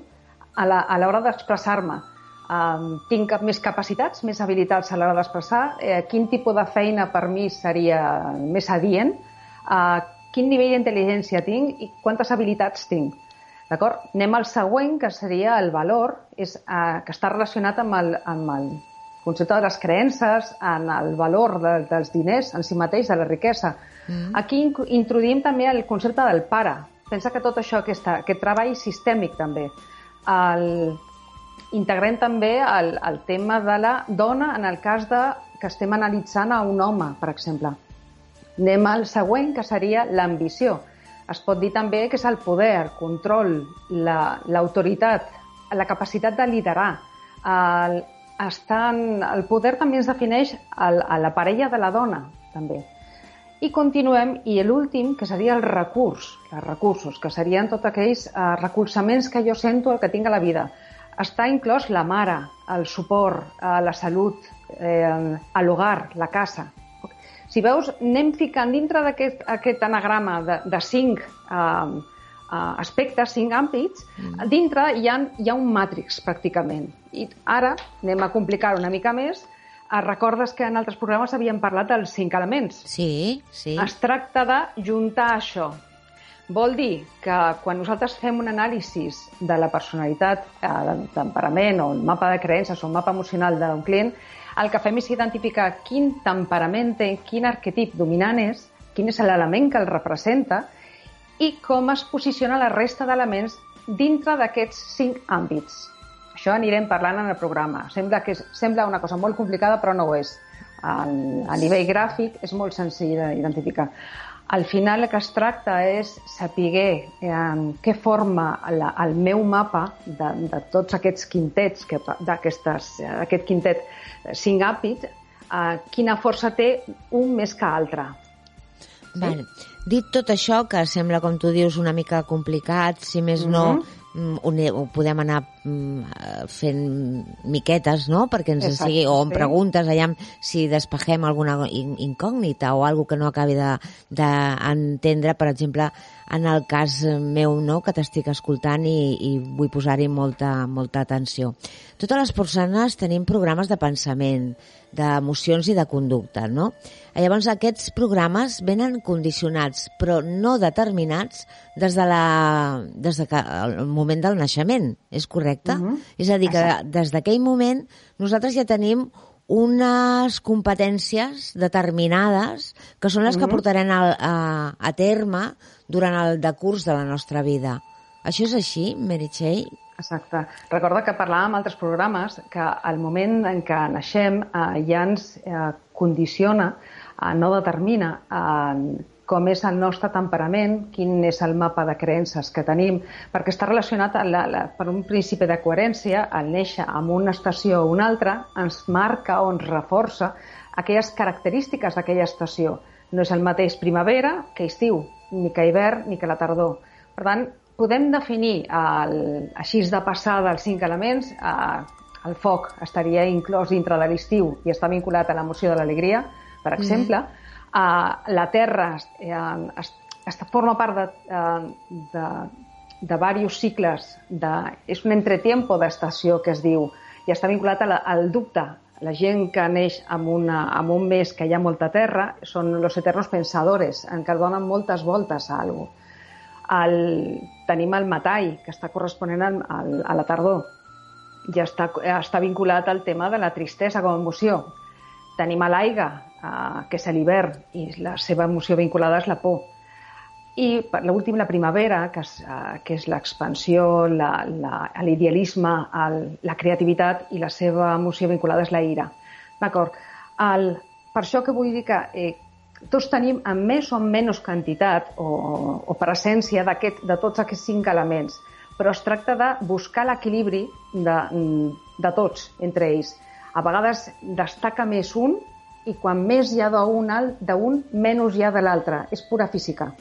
[0.57, 2.01] a l'hora d'expressar-me.
[2.47, 7.09] Um, tinc cap- més capacitats, més habilitats a l'hora d'expressar, eh, quin tipus de feina
[7.11, 8.01] per mi seria
[8.39, 9.13] més adient,
[9.67, 9.99] uh,
[10.31, 13.15] quin nivell d'intel·ligència tinc i quantes habilitats tinc.
[13.69, 14.09] D'acord?
[14.15, 18.51] Anem al següent, que seria el valor, és, uh, que està relacionat amb el, amb
[18.55, 18.69] el
[19.25, 23.25] concepte de les creences, en el valor de, dels diners en si mateix, de la
[23.27, 23.75] riquesa.
[24.07, 24.35] Mm.
[24.39, 26.77] Aquí introduïm també el concepte del pare.
[27.09, 29.69] Pensa que tot això, aquesta, aquest treball sistèmic també.
[30.27, 30.65] El,
[31.77, 35.21] integrem també el, el tema de la dona en el cas de
[35.61, 37.71] que estem analitzant a un home, per exemple.
[38.57, 40.79] Anem al següent, que seria l'ambició.
[41.31, 45.31] Es pot dir també que és el poder, control, la- l'autoritat,
[45.75, 46.91] la, capacitat de liderar.
[47.45, 47.97] El,
[48.47, 52.21] estar en, el poder també ens defineix a la parella de la dona,
[52.53, 52.83] també.
[53.57, 58.49] I continuem, i l'últim, que seria el recurs, els recursos, que serien tots aquells eh,
[58.61, 60.67] recolzaments que jo sento, el que tinc a la vida.
[61.17, 62.37] Està inclòs la mare,
[62.75, 64.45] el suport, eh, la salut,
[64.77, 66.67] eh, l'hogar, la casa.
[67.49, 73.57] Si veus, anem ficant dintre d'aquest aquest anagrama de, de cinc eh, eh, aspectes, cinc
[73.57, 74.49] àmbits, mm.
[74.53, 76.91] dintre hi ha, hi ha un màtrix, pràcticament.
[77.09, 77.25] I
[77.57, 79.47] ara anem a complicar una mica més.
[79.89, 82.81] Eh, recordes que en altres programes havíem parlat dels cinc elements?
[82.91, 83.77] Sí, sí.
[83.79, 85.71] Es tracta de juntar això.
[86.49, 89.07] Vol dir que quan nosaltres fem un anàlisi
[89.39, 93.59] de la personalitat, eh, del temperament o el mapa de creences o el mapa emocional
[93.59, 94.13] d'un client,
[94.57, 99.69] el que fem és identificar quin temperament té, quin arquetip dominant és, quin és l'element
[99.71, 100.65] que el representa
[101.39, 105.96] i com es posiciona la resta d'elements dintre d'aquests cinc àmbits.
[106.47, 107.81] Això anirem parlant en el programa.
[107.91, 110.29] Sembla que és, sembla una cosa molt complicada, però no ho és.
[110.79, 113.89] A, a nivell gràfic és molt senzill d'identificar.
[114.55, 117.33] Al final el que es tracta és saber eh,
[117.83, 121.83] què forma la, el meu mapa de, de tots aquests quintets,
[122.23, 125.11] d'aquest quintet eh, cinc àmbits,
[125.51, 126.69] eh, quina força té
[127.11, 128.07] un més que altre.
[129.19, 129.43] Vale.
[129.83, 133.83] Dit tot això, que sembla, com tu dius, una mica complicat, si més no, mm,
[133.83, 136.81] ho, ne- ho podem anar mm, eh, fent
[137.45, 139.37] miquetes, no?, perquè ens Exacte, sigui, o amb sí.
[139.37, 140.09] preguntes, allà
[140.41, 143.79] si despejem alguna in- incògnita o alguna que no acabi d'entendre,
[144.09, 145.91] de, d'entendre, per exemple,
[146.31, 148.97] en el cas meu, no?, que t'estic escoltant i,
[149.29, 151.53] i vull posar-hi molta, molta atenció.
[151.97, 154.51] Totes les persones tenim programes de pensament,
[154.97, 156.71] d'emocions i de conducta, no?
[157.17, 163.87] Llavors, aquests programes venen condicionats, però no determinats des de la, des de que, el
[163.89, 165.73] moment del naixement, és correcte?
[165.73, 165.97] Mhm.
[166.21, 167.87] És a dir, que des d'aquell moment
[168.21, 169.07] nosaltres ja tenim
[169.47, 173.49] unes competències determinades que són les que Mhm.
[173.49, 175.55] portarem a, a, a terme
[175.87, 177.81] durant el decurs de la nostra vida.
[178.23, 179.65] Això és així, Meritxell?
[179.97, 180.45] Exacte.
[180.69, 185.37] Recorda que parlàvem en altres programes que al moment en què naixem eh, ja ens
[185.45, 186.75] eh, condiciona,
[187.21, 192.49] eh, no determina eh, com és el nostre temperament, quin és el mapa de creences
[192.55, 193.01] que tenim,
[193.33, 197.35] perquè està relacionat a la, la, per un principi de coherència, al néixer en una
[197.35, 200.31] estació o una altra, ens marca o ens reforça
[200.79, 202.77] aquelles característiques d'aquella estació.
[203.11, 206.79] No és el mateix primavera que estiu, ni que hivern, ni que la tardor.
[207.15, 207.47] Per tant,
[207.77, 209.15] podem definir el,
[209.59, 211.33] així de passada els cinc elements.
[211.35, 211.77] Eh,
[212.27, 216.25] el foc estaria inclòs dintre de l'estiu i està vinculat a l'emoció de l'alegria,
[216.67, 217.21] per exemple.
[217.23, 217.45] Mm.
[217.81, 218.87] Eh, la terra
[219.19, 219.33] eh,
[219.83, 219.93] es,
[220.27, 222.25] es, forma part de, eh, de,
[223.01, 224.55] de diversos cicles, de,
[224.87, 226.89] és un entretiempo d'estació que es diu,
[227.27, 228.65] i està vinculat la, al dubte.
[229.05, 232.71] La gent que neix amb, una, amb un mes que hi ha molta terra són
[232.81, 236.05] los eternos pensadores, en què donen moltes voltes a alguna cosa
[236.71, 240.65] el, tenim el metall, que està corresponent al, al, a la tardor,
[241.53, 244.59] i està, està vinculat al tema de la tristesa com a emoció.
[245.37, 246.09] Tenim l'aigua,
[246.41, 249.63] que és l'hivern, i la seva emoció vinculada és la por.
[250.57, 255.73] I per l'últim, la primavera, que és, eh, que és l'expansió, l'idealisme,
[256.41, 259.11] la, creativitat, i la seva emoció vinculada és la ira.
[259.61, 259.93] D'acord?
[260.37, 262.33] Per això que vull dir que eh,
[262.89, 265.27] tots tenim en més o en menys quantitat o,
[265.85, 268.37] o presència de tots aquests cinc elements,
[268.77, 271.17] però es tracta de buscar l'equilibri de,
[271.97, 273.15] de tots entre ells.
[273.57, 274.07] A vegades
[274.37, 275.39] destaca més un
[275.87, 279.05] i quan més hi ha d'un, menys hi ha de l'altre.
[279.11, 279.91] És pura física.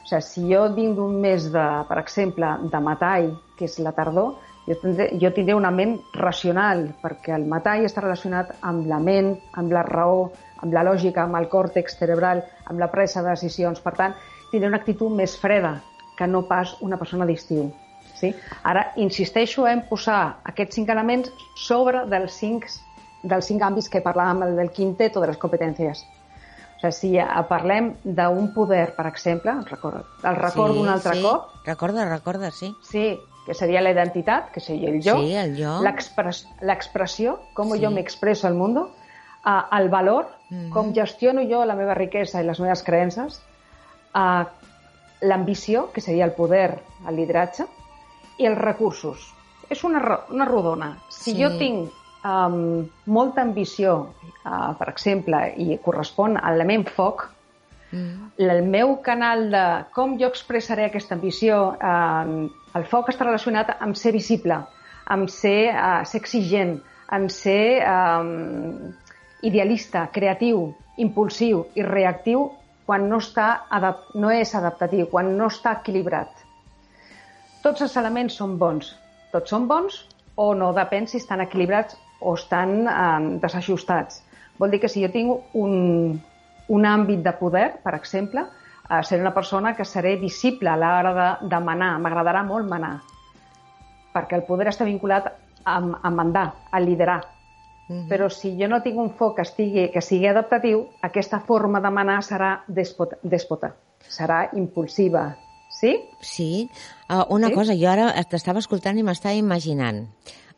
[0.00, 3.92] O sigui, si jo vinc d'un mes, de, per exemple, de metall, que és la
[3.96, 4.34] tardor,
[4.66, 9.32] jo tindré, jo tindré una ment racional, perquè el metall està relacionat amb la ment,
[9.60, 10.30] amb la raó,
[10.60, 13.80] amb la lògica, amb el còrtex cerebral, amb la presa de decisions.
[13.80, 14.16] Per tant,
[14.50, 15.78] tindré una actitud més freda
[16.18, 17.70] que no pas una persona d'estiu.
[18.20, 18.34] Sí?
[18.68, 22.66] Ara, insisteixo en posar aquests cinc elements sobre dels cinc,
[23.22, 26.04] dels cinc àmbits que parlàvem del quintet o de les competències.
[26.82, 31.16] O sigui, si parlem d'un poder, per exemple, el record, el record sí, un altre
[31.16, 31.22] sí.
[31.22, 31.50] cop...
[31.66, 32.74] Recorda, recorda, sí.
[32.82, 35.18] Sí, que seria la identitat, que seria el jo.
[35.20, 35.74] Sí, el jo.
[36.62, 37.82] L'expressió, com Sí.
[37.84, 40.56] jo m'expresso al món, uh, el valor, mm.
[40.56, 40.70] -hmm.
[40.72, 43.42] com gestiono jo la meva riquesa i les meves creences,
[44.14, 44.44] uh,
[45.20, 47.66] l'ambició, que seria el poder, el lideratge,
[48.38, 49.34] i els recursos.
[49.68, 50.98] És una, una rodona.
[51.10, 51.42] Si Sí.
[51.42, 51.90] jo tinc
[52.24, 53.98] um, molta ambició,
[54.44, 57.28] uh, per exemple, i correspon a l'element foc,
[57.92, 58.30] Mm.
[58.38, 59.64] el meu canal de
[59.94, 62.48] com jo expressaré aquesta ambició, eh,
[62.78, 64.60] el foc està relacionat amb ser visible,
[65.06, 66.76] amb ser, eh, ser exigent,
[67.08, 68.92] amb ser eh,
[69.42, 70.68] idealista, creatiu,
[70.98, 72.50] impulsiu i reactiu
[72.86, 73.48] quan no, està
[74.14, 76.30] no és adaptatiu, quan no està equilibrat.
[77.62, 78.94] Tots els elements són bons.
[79.32, 80.04] Tots són bons
[80.36, 84.22] o no depèn si estan equilibrats o estan eh, desajustats.
[84.58, 86.20] Vol dir que si jo tinc un,
[86.68, 88.44] un àmbit de poder, per exemple,
[88.90, 91.94] eh, seré una persona que seré visible a l'hora de, de manar.
[91.98, 92.98] M'agradarà molt manar,
[94.14, 95.30] perquè el poder està vinculat
[95.64, 97.20] a, a mandar, a liderar.
[97.90, 98.06] Mhm.
[98.08, 101.90] Però si jo no tinc un foc que, estigui, que sigui adaptatiu, aquesta forma de
[101.90, 103.72] manar serà dèspota, dèspota
[104.10, 105.36] serà impulsiva.
[105.70, 105.96] Sí?
[106.20, 106.68] Sí.
[107.08, 107.54] Uh, una Sí?
[107.54, 110.06] cosa, jo ara t'estava escoltant i m'estava imaginant.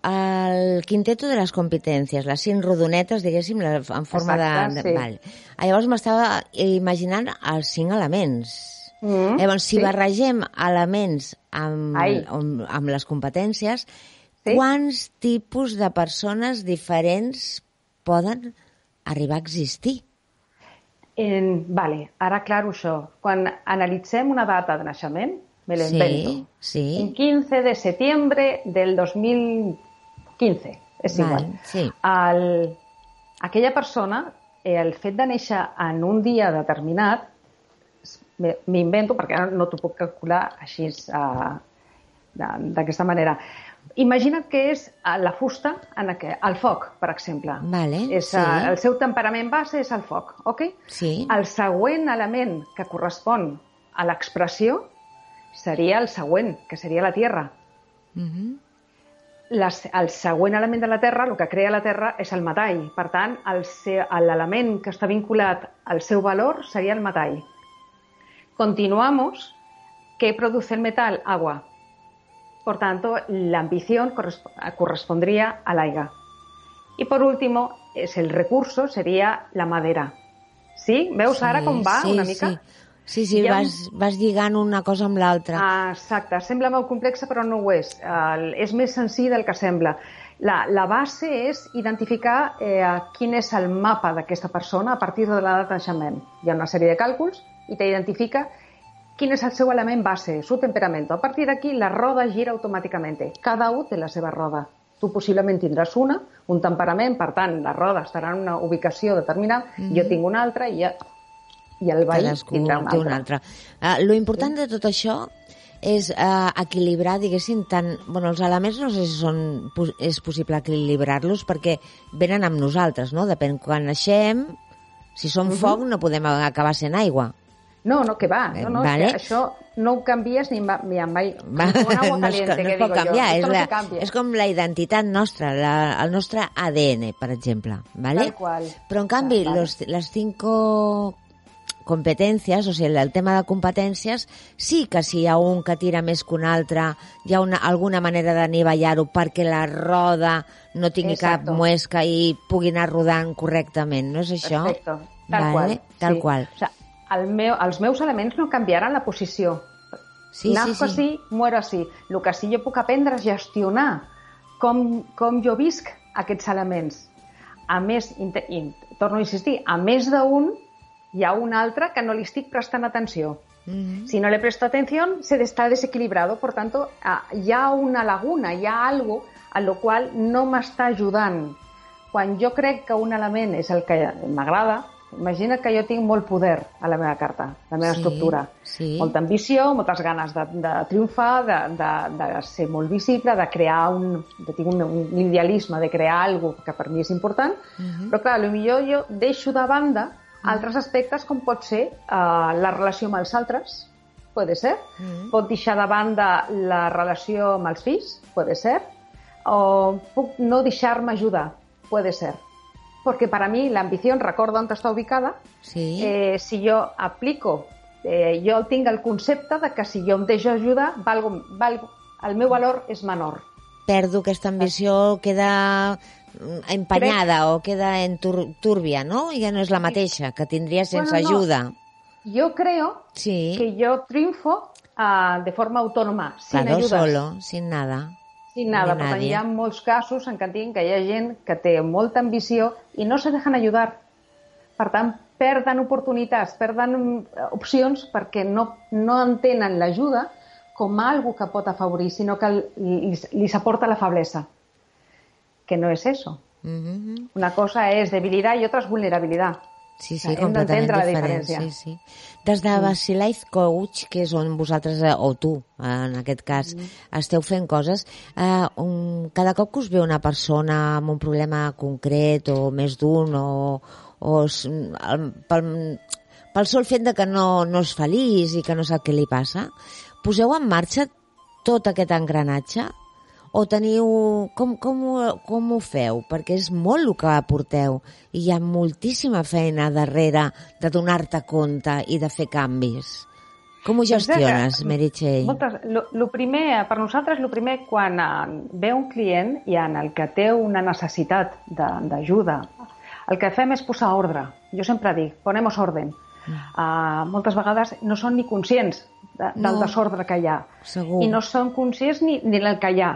[0.02, 4.82] El quinteto de les competències, les cinc rodonetes, diguéssim, la- en forma Exacte, de...
[4.88, 4.94] sí.
[4.96, 5.18] Val.
[5.62, 8.54] Llavors m'estava imaginant els cinc elements.
[9.02, 9.82] Mm, Llavors, si sí.
[9.82, 12.24] barregem elements amb, Ai.
[12.26, 13.86] amb, amb les competències,
[14.42, 14.56] Sí.
[14.56, 17.62] quants tipus de persones diferents
[18.02, 18.54] poden
[19.04, 20.00] arribar a existir?
[21.14, 22.96] En, vale, ara aclaro això.
[23.20, 25.36] Quan analitzem una data de naixement,
[25.66, 26.46] me lo invento.
[26.58, 27.14] Sí, En sí.
[27.14, 28.96] 15 de setembre del
[30.42, 30.78] 2015.
[31.02, 31.46] És Val, igual.
[31.64, 31.90] sí.
[32.04, 32.76] El,
[33.40, 34.32] aquella persona,
[34.64, 37.28] eh, el fet de néixer en un dia determinat,
[38.66, 41.52] m'invento, perquè ara no t'ho puc calcular així uh,
[42.34, 43.36] d'aquesta manera.
[43.98, 47.58] Imagina't que és eh, la fusta, en aqu- el foc, per exemple.
[47.70, 48.38] Vale, és, sí.
[48.38, 50.62] eh, el seu temperament base és el foc, ok?
[50.86, 51.26] Sí.
[51.30, 53.58] El següent element que correspon
[53.94, 54.84] a l'expressió
[55.54, 57.50] seria el següent, que seria la Terra.
[58.14, 58.54] Mhm.
[59.52, 62.86] Les, el següent element de la Terra, el que crea la Terra, és el metall.
[62.96, 67.42] Per tant, l'element que està vinculat al seu valor seria el metall.
[68.56, 69.54] Continuamos.
[70.18, 71.20] ¿Qué produce el metal?
[71.24, 71.64] Agua.
[72.64, 76.08] Por tanto, la ambición corresp- correspondría al aire.
[76.96, 80.14] Y por último, és el recurso seria la madera.
[80.76, 81.10] Sí?
[81.16, 82.48] Veus ara com va sí, una mica?
[82.50, 82.58] Sí.
[83.04, 85.58] Sí, sí, un- vas, vas lligant una cosa amb l'altra.
[85.60, 87.96] Ah, exacte, sembla molt complexa però no ho és.
[88.02, 89.96] El, és més senzill del que sembla.
[90.42, 92.82] La, la base és identificar eh,
[93.14, 96.18] quin és el mapa d'aquesta persona a partir de la data de naixement.
[96.42, 98.48] Hi ha una sèrie de càlculs i t'identifica
[99.18, 101.14] quin és el seu element base, su temperamento.
[101.14, 103.20] A partir d'aquí la roda gira automàticament.
[103.42, 104.66] Cada un té la seva roda.
[104.98, 109.66] Tu possiblement tindràs una, un temperament, per tant, la roda estarà en una ubicació determinada,
[109.76, 109.96] mm -hmm.
[109.96, 110.94] jo tinc una altra i, ja,
[111.82, 113.08] i el veí Cadascú tindrà una té altra.
[113.08, 113.40] una altra.
[113.82, 115.18] Uh, lo important de tot això
[115.82, 117.96] és uh, equilibrar, diguéssim, tant...
[118.06, 119.40] Bueno, els elements no sé si són,
[119.98, 121.78] és possible equilibrar-los perquè
[122.14, 123.26] venen amb nosaltres, no?
[123.26, 124.46] Depèn quan naixem,
[125.18, 125.58] si som Mhm.
[125.58, 127.32] foc no podem acabar sent aigua.
[127.84, 128.52] No, no, que va.
[128.54, 129.08] No, no, Vale.
[129.10, 129.40] és això
[129.82, 131.32] no ho canvies ni, amb- ni amb mai.
[131.50, 133.64] Va, Con agua no, es, no es pot canviar, és, no la,
[133.98, 135.72] és com la identitat nostra, la,
[136.04, 137.80] el nostre ADN, per exemple.
[137.94, 138.20] ¿vale?
[138.28, 138.68] Tal cual.
[138.88, 139.58] Però en canvi, Vale.
[139.60, 141.16] los, les cinco
[141.86, 144.26] competències, o sigui, el tema de competències,
[144.56, 146.92] sí que si hi ha un que tira més que un altre,
[147.24, 150.38] hi ha una, alguna manera d'anivellar-ho perquè la roda
[150.74, 151.50] no tingui Exacto.
[151.50, 154.64] cap muesca i pugui anar rodant correctament, no és això?
[154.68, 155.00] Perfecto.
[155.28, 155.52] Tal vale?
[155.52, 155.98] qual.
[155.98, 156.20] Tal sí.
[156.20, 156.48] qual.
[156.54, 156.70] O sea,
[157.16, 159.60] el meu, els meus elements no canviaran la posició.
[160.32, 161.02] Sí, Nasco sí, sí.
[161.04, 161.82] així, muero així.
[162.08, 164.08] El que sí jo puc aprendre és gestionar
[164.62, 167.02] com, com jo visc aquests elements.
[167.68, 168.64] A més, inte- i,
[168.98, 170.52] torno a insistir, a més d'un,
[171.12, 173.38] hi ha un altre que no li estic prestant atenció.
[173.66, 174.06] Mhm.
[174.08, 176.38] Si no le presto atención, se está desequilibrado.
[176.40, 180.86] Por tanto, ah, hi ha una laguna, hi ha algo a lo qual no m'està
[180.90, 181.52] ajudant.
[182.10, 184.84] Quan jo crec que un element és el que m'agrada,
[185.16, 188.48] imagina que jo tinc molt poder a la meva carta, a la meva Sí, estructura.
[188.62, 188.96] sí.
[188.98, 193.94] Molta ambició, moltes ganes de, de triomfar, de, de, de ser molt visible, de crear
[193.94, 194.24] un...
[194.38, 198.10] De, tinc un, un idealisme de crear alguna que per mi és important, Mhm.
[198.10, 200.08] però clar, potser jo deixo de banda
[200.44, 203.88] altres aspectes com pot ser uh, la relació amb els altres,
[204.34, 205.30] puede ser, Mhm.
[205.30, 208.80] pot deixar de banda la relació amb els fills, puede ser,
[209.44, 211.52] o puc no deixar-me ajudar,
[211.90, 212.34] puede ser.
[213.04, 216.00] Porque para mí la ambición, recorda on està ubicada, Sí.
[216.04, 217.66] eh, si jo aplico,
[218.04, 221.90] eh, jo tinc el concepte de que si jo em deixo ajudar, valgo, valgo,
[222.22, 223.42] el meu valor és menor.
[223.84, 225.98] perdo aquesta ambició, queda
[226.40, 229.30] mm, empanyada o queda en tur túrbia, no?
[229.32, 231.36] Ja no és la mateixa que tindria sense Bueno, no.
[231.36, 231.72] ajuda.
[232.24, 236.90] Jo creo Sí, que yo triunfo ah, de forma autónoma, sin claro, ayudas.
[236.90, 238.10] solo, sin nada.
[238.54, 239.28] Sin nada, Ni per tant, nadie.
[239.28, 242.74] hi ha molts casos en què tinc que hi ha gent que té molta ambició
[242.94, 243.96] i no se dejen ajudar.
[244.76, 250.26] Per tant, perden oportunitats, perden eh, opcions perquè no, no entenen l'ajuda
[250.76, 254.46] com algo que pot afavorir, sinó que li, li aporta la feblesa.
[255.66, 256.38] Que no és eso.
[256.62, 257.28] Mhm.
[257.34, 259.68] Una cosa és debilitat i otra és vulnerabilitat.
[260.02, 261.44] Sí, sí, hem completament la diferent.
[261.46, 261.92] Sí, sí.
[262.46, 266.72] Des de Basilife Coach, que és on vosaltres, eh, o tu, en aquest cas,
[267.18, 268.02] esteu fent coses,
[268.34, 272.96] eh, un, cada cop que us ve una persona amb un problema concret, o més
[272.98, 273.78] d'un, o,
[274.18, 275.70] o el, pel,
[276.56, 279.28] pel sol fet de que no, no és feliç i que no sap què li
[279.30, 279.68] passa,
[280.24, 281.06] poseu en marxa
[281.62, 282.88] tot aquest engranatge
[283.52, 284.06] o teniu...
[284.56, 286.22] Com, com, ho- com ho feu?
[286.28, 288.00] Perquè és molt el que aporteu
[288.32, 290.46] i hi ha moltíssima feina darrere
[290.80, 293.26] de donar-te compte i de fer canvis.
[293.84, 294.86] Com ho gestiones, Exacte.
[294.88, 295.44] Meritxell?
[295.48, 299.96] Moltes, lo, lo primer, per nosaltres, el primer, quan eh, ve un client i en
[299.98, 302.60] el que té una necessitat de- d'ajuda,
[303.28, 304.46] el que fem és posar ordre.
[304.72, 306.12] Jo sempre dic, ponemos orden.
[306.42, 309.04] Uh, moltes vegades no són ni conscients
[309.38, 309.80] de, del No.
[309.84, 310.56] desordre que hi ha.
[310.82, 311.20] Segur.
[311.22, 313.12] I no són conscients ni, ni del que hi ha.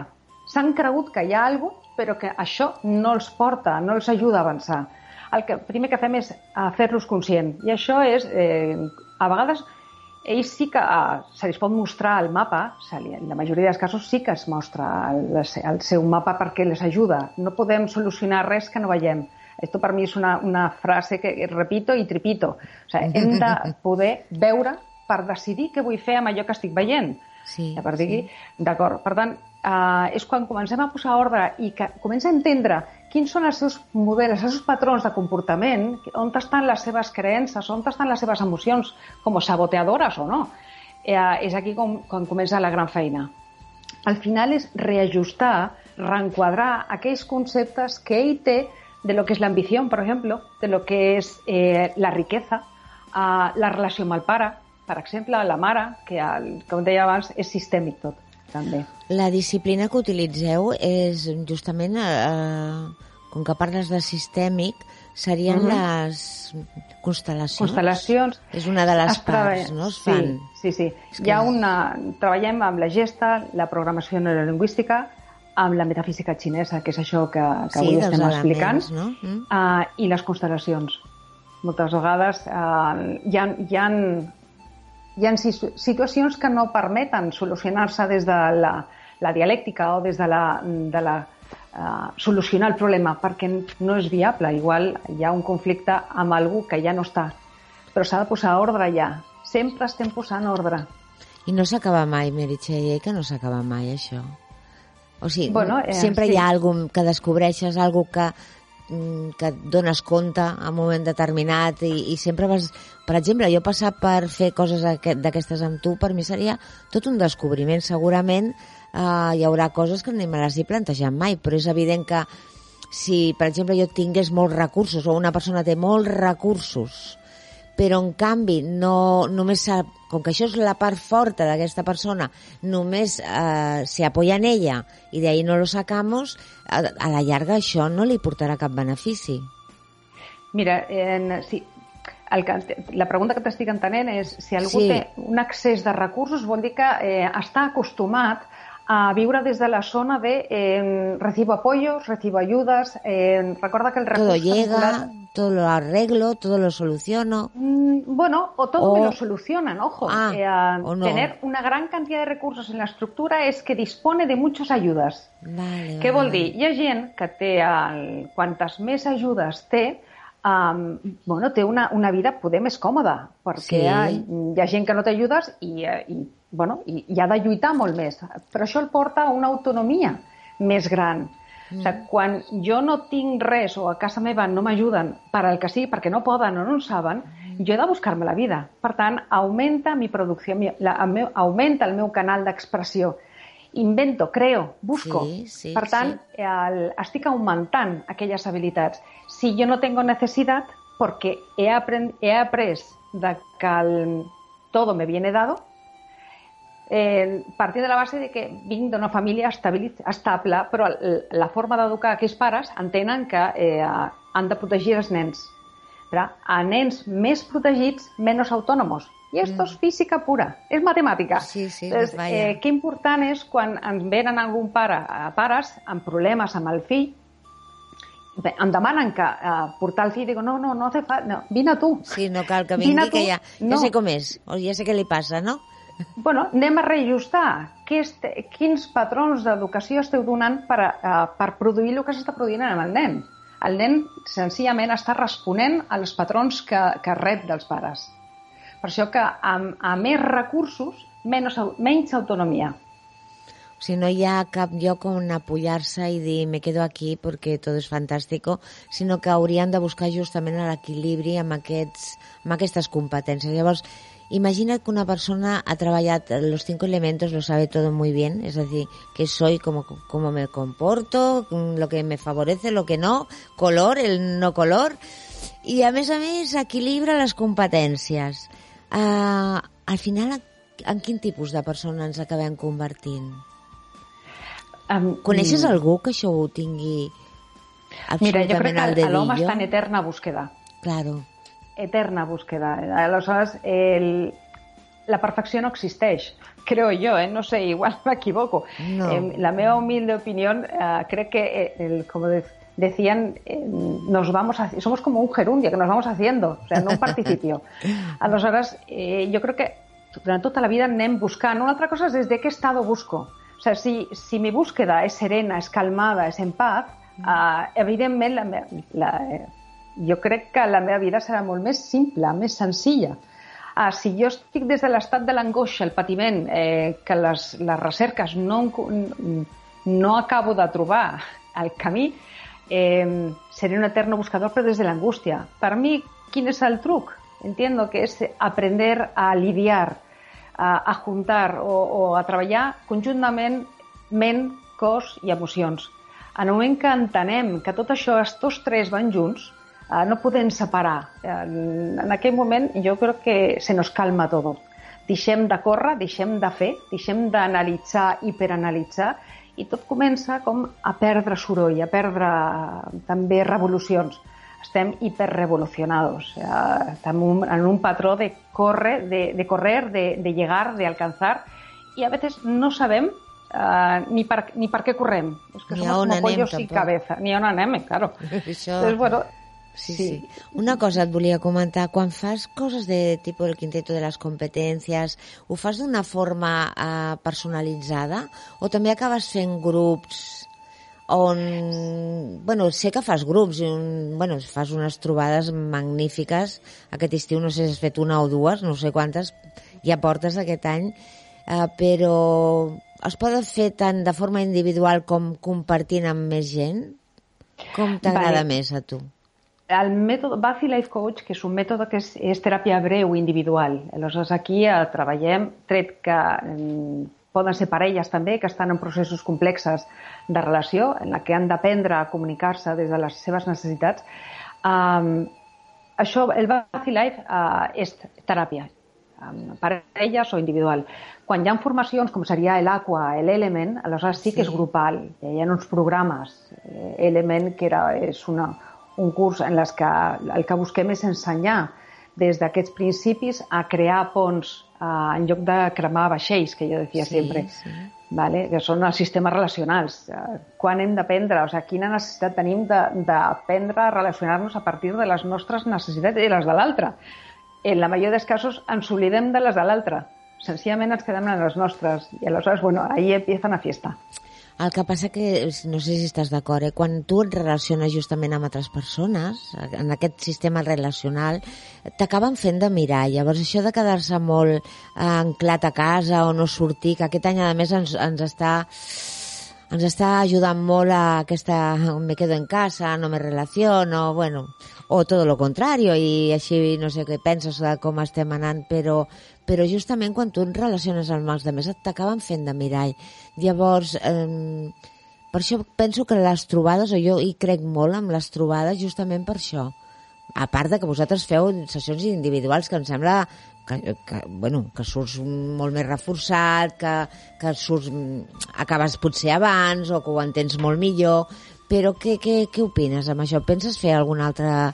[0.47, 4.07] S'han cregut que hi ha alguna cosa, però que això no els porta, no els
[4.13, 4.83] ajuda a avançar.
[5.33, 7.55] El que primer que fem és eh, fer-los conscient.
[7.65, 8.77] I això és, eh,
[9.19, 9.63] a vegades,
[10.27, 13.71] ells sí que eh, se li pot mostrar el mapa, se li, en la majoria
[13.71, 17.31] dels casos sí que es mostra el, el seu mapa perquè les ajuda.
[17.37, 19.25] No podem solucionar res que no veiem.
[19.63, 22.53] Esto per mi és una, una frase que repito i tripito.
[22.59, 23.53] O sigui, hem de
[23.87, 24.77] poder veure
[25.07, 27.15] per decidir què vull fer amb allò que estic veient.
[27.47, 28.99] Sí, a partir d'aquí, d'acord.
[29.05, 29.37] Per tant,
[29.67, 33.59] eh, és quan comencem a posar ordre i que comença a entendre quins són els
[33.61, 35.89] seus models, els seus patrons de comportament,
[36.19, 38.93] on estan les seves creences, on estan les seves emocions,
[39.23, 40.41] com saboteadores o no.
[41.03, 43.29] Eh, és aquí com, quan comença la gran feina.
[44.07, 48.57] Al final és reajustar, reenquadrar aquells conceptes que ell té
[49.03, 52.61] de lo que és l'ambició, per exemple, de lo que és eh, la riquesa,
[53.07, 54.51] eh, la relació amb el pare,
[54.87, 58.19] per exemple, la mare, que, el, com deia abans, és sistèmic tot,
[58.51, 58.85] també.
[59.09, 62.87] La disciplina que utilitzeu és justament, eh,
[63.31, 64.75] com que parles de sistèmic,
[65.13, 65.67] serien Mhm.
[65.67, 66.55] les
[67.03, 67.71] constel·lacions.
[67.71, 68.39] Constel·lacions.
[68.53, 69.87] És una de les Es parts, no?
[69.87, 70.39] Es sí, fan.
[70.61, 70.93] Sí, sí.
[71.11, 71.95] És Hi que ha és- una...
[72.19, 75.07] Treballem amb la gesta, la programació neurolingüística,
[75.55, 77.41] amb la metafísica xinesa, que és això que,
[77.73, 79.15] que avui dels estem explicant, elements, no?
[79.23, 79.45] Mm?
[79.49, 80.99] uh, i les constel·lacions.
[81.63, 83.87] Moltes vegades uh, hi, ha, hi, ha,
[85.17, 88.75] hi ha si- situacions que no permeten solucionar-se des de la,
[89.19, 93.49] la dialèctica o des de la, de la uh, solucionar el problema perquè
[93.79, 94.53] no és viable.
[94.57, 97.31] Igual hi ha un conflicte amb algú que ja no està.
[97.93, 99.11] Però s'ha de posar ordre ja.
[99.47, 100.83] Sempre estem posant ordre.
[101.47, 102.99] I no s'acaba mai, Meritxell, eh?
[102.99, 104.19] que no s'acaba mai, això.
[105.21, 106.33] O sigui, Bueno, eh, sempre sí.
[106.33, 108.27] hi ha algú que descobreixes, algú que,
[108.87, 112.69] que et dones compte en un moment determinat i, i sempre vas...
[113.07, 116.57] Per exemple, jo passar per fer coses aquest- d'aquestes amb tu, per mi seria
[116.91, 117.83] tot un descobriment.
[117.83, 122.03] Segurament eh, hi haurà coses que ni me les he plantejat mai, però és evident
[122.07, 122.23] que
[122.91, 127.16] si, per exemple, jo tingués molts recursos o una persona té molts recursos
[127.77, 129.67] però en canvi no, només
[130.09, 132.29] com que això és la part forta d'aquesta persona,
[132.63, 137.21] només eh, se apoya en ella i de ahí no lo sacamos, a, a la
[137.21, 139.39] llarga això no li portarà cap benefici.
[140.57, 141.61] Mira, en, sí,
[142.31, 144.87] el que, la pregunta que t'estic entenent és si algú Sí.
[144.89, 148.47] té un accés de recursos vol dir que eh, està acostumat
[148.89, 153.99] a viure des de la zona de eh, recibo apoyos, recibo ayudas, eh, recorda que
[153.99, 157.51] el Todo recurso está llega, todo lo arreglo, todo lo soluciono.
[157.53, 160.07] Mm, Bueno, o todo O- me lo solucionan, ojo.
[160.09, 161.05] Ah, Eh, o no.
[161.05, 165.29] Tener una gran cantidad de recursos en la estructura es que dispone de muchas ayudas.
[165.41, 166.31] Vale, Què vol vale.
[166.31, 166.55] dir?
[166.55, 170.01] Hi ha gent que té, el, quantes més ajudes té,
[170.45, 173.75] um, bueno, té una, una vida poder més còmoda, perquè Sí.
[173.75, 177.19] hi, ha, hi ha gent que no té ajudes i, eh, i, bueno, i, i
[177.19, 178.19] ha de lluitar molt més.
[178.53, 180.15] Però això el porta a una autonomia
[180.59, 181.27] més gran.
[181.69, 181.79] Mm.
[181.79, 185.59] O sigui, quan jo no tinc res o a casa meva no m'ajuden per al
[185.59, 187.23] que sigui, perquè no poden o no en saben,
[187.59, 188.61] jo he de buscar-me la vida.
[188.81, 193.17] Per tant, augmenta mi producció, mi- la, el meu, augmenta el meu canal d'expressió.
[193.73, 195.25] Invento, creo, busco.
[195.25, 199.01] Sí, sí, per tant, el, estic augmentant aquelles habilitats.
[199.27, 200.63] Si jo no tengo necesidad,
[200.97, 202.79] porque he, aprend, he après
[203.13, 204.23] de que el,
[204.71, 205.59] todo me viene dado,
[206.89, 210.87] eh, partint de la base de que vinc d'una família estable, però
[211.31, 213.83] la forma d'educar aquells pares entenen que eh,
[214.33, 215.43] han de protegir els nens.
[216.11, 219.09] Però a nens més protegits, menys autònomos.
[219.35, 221.41] I esto es física pura, és matemàtica.
[221.41, 221.47] Mm.
[221.49, 222.49] Sí, sí, Entonces, vaya.
[222.51, 226.79] eh, que important és quan ens venen algun pare, eh, pares amb problemes amb el
[226.87, 227.09] fill,
[228.61, 231.75] em demanen que eh, portar el fill, digo, no, no, no hace falta, no, vine
[231.75, 231.99] tu.
[232.05, 233.77] Sí, no cal que vingui, que ja, ja No.
[233.81, 235.57] sé com és, o ja sé què li passa, no?
[236.15, 237.47] Bueno, anem a reajustar
[237.87, 242.35] què este, quins patrons d'educació esteu donant per, a, eh, per produir el que s'està
[242.37, 243.19] produint amb el nen.
[243.65, 248.05] El nen senzillament està responent als patrons que, que rep dels pares.
[248.81, 249.23] Per això que
[249.53, 252.75] amb, amb més recursos, menys, menys autonomia.
[253.77, 257.57] O sigui, no hi ha cap lloc on apoyar-se i dir me quedo aquí perquè
[257.61, 258.57] tot és fantàstico,
[258.93, 263.53] sinó que haurien de buscar justament l'equilibri amb, aquests, amb aquestes competències.
[263.53, 263.83] Llavors,
[264.29, 268.55] imagina't que una persona ha treballat los cinco elementos, lo sabe todo muy bien, es
[268.55, 273.99] decir, que soy, cómo, cómo me comporto, lo que me favorece, lo que no, color,
[273.99, 274.97] el no color,
[275.67, 278.47] i a més a més equilibra les competències.
[278.87, 280.37] Uh, al final,
[280.87, 283.33] en quin tipus de persona ens acabem convertint?
[284.87, 287.09] Um, Coneixes algú que això ho tingui
[288.21, 290.47] Mira, jo crec absolutament que l'home està en eterna búsqueda.
[290.83, 291.19] Claro.
[291.77, 293.05] Eterna búsqueda.
[293.05, 294.33] Aleshores, el,
[295.07, 296.33] la perfecció no existeix,
[296.65, 297.27] creo yo, ¿eh?
[297.27, 298.65] no sé, igual me equivoco.
[298.89, 299.11] No.
[299.11, 302.43] Eh, la meva humilde opinión, eh, creo que, eh, el, como de-
[302.77, 306.81] decían, eh, nos vamos a, somos como un gerundio que nos vamos haciendo, o sea,
[306.81, 307.61] no un participio.
[308.19, 309.73] Aleshores, eh, jo crec que
[310.23, 311.59] durant tota la vida anem buscant.
[311.61, 313.27] Una altra cosa és des de què estado busco.
[313.57, 316.85] O sea, si, si mi búsqueda és serena, és calmada, és en paz,
[317.25, 318.45] uh, evidentment la,
[318.93, 319.41] la, eh,
[320.05, 323.15] jo crec que la meva vida serà molt més simple, més senzilla.
[323.77, 327.79] Ah, si jo estic des de l'estat de l'angoixa, el patiment, eh, que les, les
[327.79, 328.63] recerques no,
[329.85, 331.21] no acabo de trobar
[331.61, 332.07] el camí,
[332.69, 335.43] eh, seré un eterno buscador, però des de l'angústia.
[335.61, 335.99] Per mi,
[336.33, 337.13] quin és el truc?
[337.45, 339.97] Entiendo que és aprender a lidiar,
[340.57, 343.61] a, a juntar o, o a treballar conjuntament
[344.09, 345.85] ment, cos i emocions.
[346.37, 349.51] En el moment que entenem que tot això, els tots tres van junts,
[349.91, 351.09] eh, no podem separar.
[351.23, 354.57] En, en aquell moment jo crec que se nos calma tot.
[355.07, 359.15] deixem de córrer, deixem de fer, deixem d'analitzar, hiperanalitzar,
[359.55, 364.19] i tot comença com a perdre soroll, a perdre eh, també revolucions.
[364.61, 366.33] Estem hiperrevolucionados,
[366.91, 371.45] estem en un patró de correr, de, de correr, de, de llegar, de alcanzar,
[371.95, 373.09] i a vegades no sabem
[373.47, 375.29] Uh, ni, per, ni per què correm.
[375.55, 376.75] És que Ni som a on anem, pollos sin tampoc.
[376.75, 377.15] cabeza.
[377.23, 378.09] Ni a on anem, claro.
[378.41, 378.73] Això...
[378.75, 379.21] Entonces, bueno,
[379.77, 380.29] Sí, sí.
[380.57, 381.87] Una cosa et volia comentar.
[381.93, 385.15] Quan fas coses de tipus el quinteto de les competències,
[385.47, 388.25] ho fas d'una forma eh, personalitzada
[388.59, 390.47] o també acabes fent grups
[391.07, 392.41] on...
[392.45, 396.57] Bueno, sé que fas grups, i un, bueno, fas unes trobades magnífiques.
[396.97, 399.33] Aquest estiu no sé si has fet una o dues, no sé quantes
[399.85, 400.89] ja portes aquest any,
[401.47, 402.15] eh, però
[403.07, 406.83] es poden fer tant de forma individual com compartint amb més gent?
[407.75, 408.49] Com t'agrada Vale.
[408.49, 408.99] més a tu?
[409.67, 413.81] El mètode Bazi Life Coach, que és un mètode que és, és teràpia breu individual.
[413.95, 417.01] Aleshores, aquí eh, treballem, tret que mm,
[417.35, 419.83] poden ser parelles també, que estan en processos complexes
[420.27, 424.07] de relació, en la que han d'aprendre a comunicar-se des de les seves necessitats.
[424.65, 425.27] Um,
[425.99, 427.93] això, el Bazi Life uh, és
[428.25, 428.69] teràpia,
[429.21, 430.85] um, parelles o individual.
[431.27, 435.03] Quan hi ha formacions, com seria l'Aqua, l'Element, aleshores sí que és grupal.
[435.21, 436.39] Hi ha uns programes.
[436.63, 438.47] Eh, Element, que era, és una,
[438.97, 439.89] un curs en les que
[440.35, 441.69] el que busquem és ensenyar
[442.17, 444.85] des d'aquests principis a crear ponts eh,
[445.17, 447.69] en lloc de cremar vaixells, que jo decía Sí, sempre, sí.
[448.09, 448.47] vale?
[448.49, 450.09] que són els sistemes relacionals.
[450.09, 454.95] Eh, Quan hem d'aprendre, o sigui, quina necessitat tenim de- d'aprendre a relacionar-nos a partir
[454.97, 456.91] de les nostres necessitats i les de l'altre.
[457.63, 460.01] En la majoria dels casos ens oblidem de les de l'altre.
[460.41, 462.09] Senzillament ens quedem en les nostres.
[462.21, 463.95] I aleshores, bueno, ahí empieza una fiesta.
[464.57, 465.25] El que passa que,
[465.69, 466.73] no sé si estàs d'acord, eh?
[466.73, 471.37] quan tu et relaciones justament amb altres persones, en aquest sistema relacional,
[471.99, 473.03] t'acaben fent de mirar.
[473.13, 474.63] Llavors, això de quedar-se molt eh,
[475.05, 478.55] anclat a casa o no sortir, que aquest any, a més, ens, ens està
[479.67, 484.45] ens està ajudant molt a aquesta me quedo en casa, no me relaciono, bueno,
[484.87, 489.01] o todo lo contrario, i així no sé què penses de com estem anant, però,
[489.47, 492.93] però justament quan tu et relaciones amb els altres t'acaben fent de mirall.
[493.39, 494.71] Llavors, eh,
[495.31, 499.25] per això penso que les trobades, o jo hi crec molt amb les trobades justament
[499.25, 499.69] per això.
[500.35, 503.21] A part de que vosaltres feu sessions individuals, que em sembla
[503.67, 506.95] que, que, bueno, que surts molt més reforçat, que,
[507.39, 507.91] que surts,
[508.55, 511.27] acabes potser abans o que ho entens molt millor,
[511.67, 513.43] però què, què, què opines amb això?
[513.43, 514.73] Penses fer alguna altra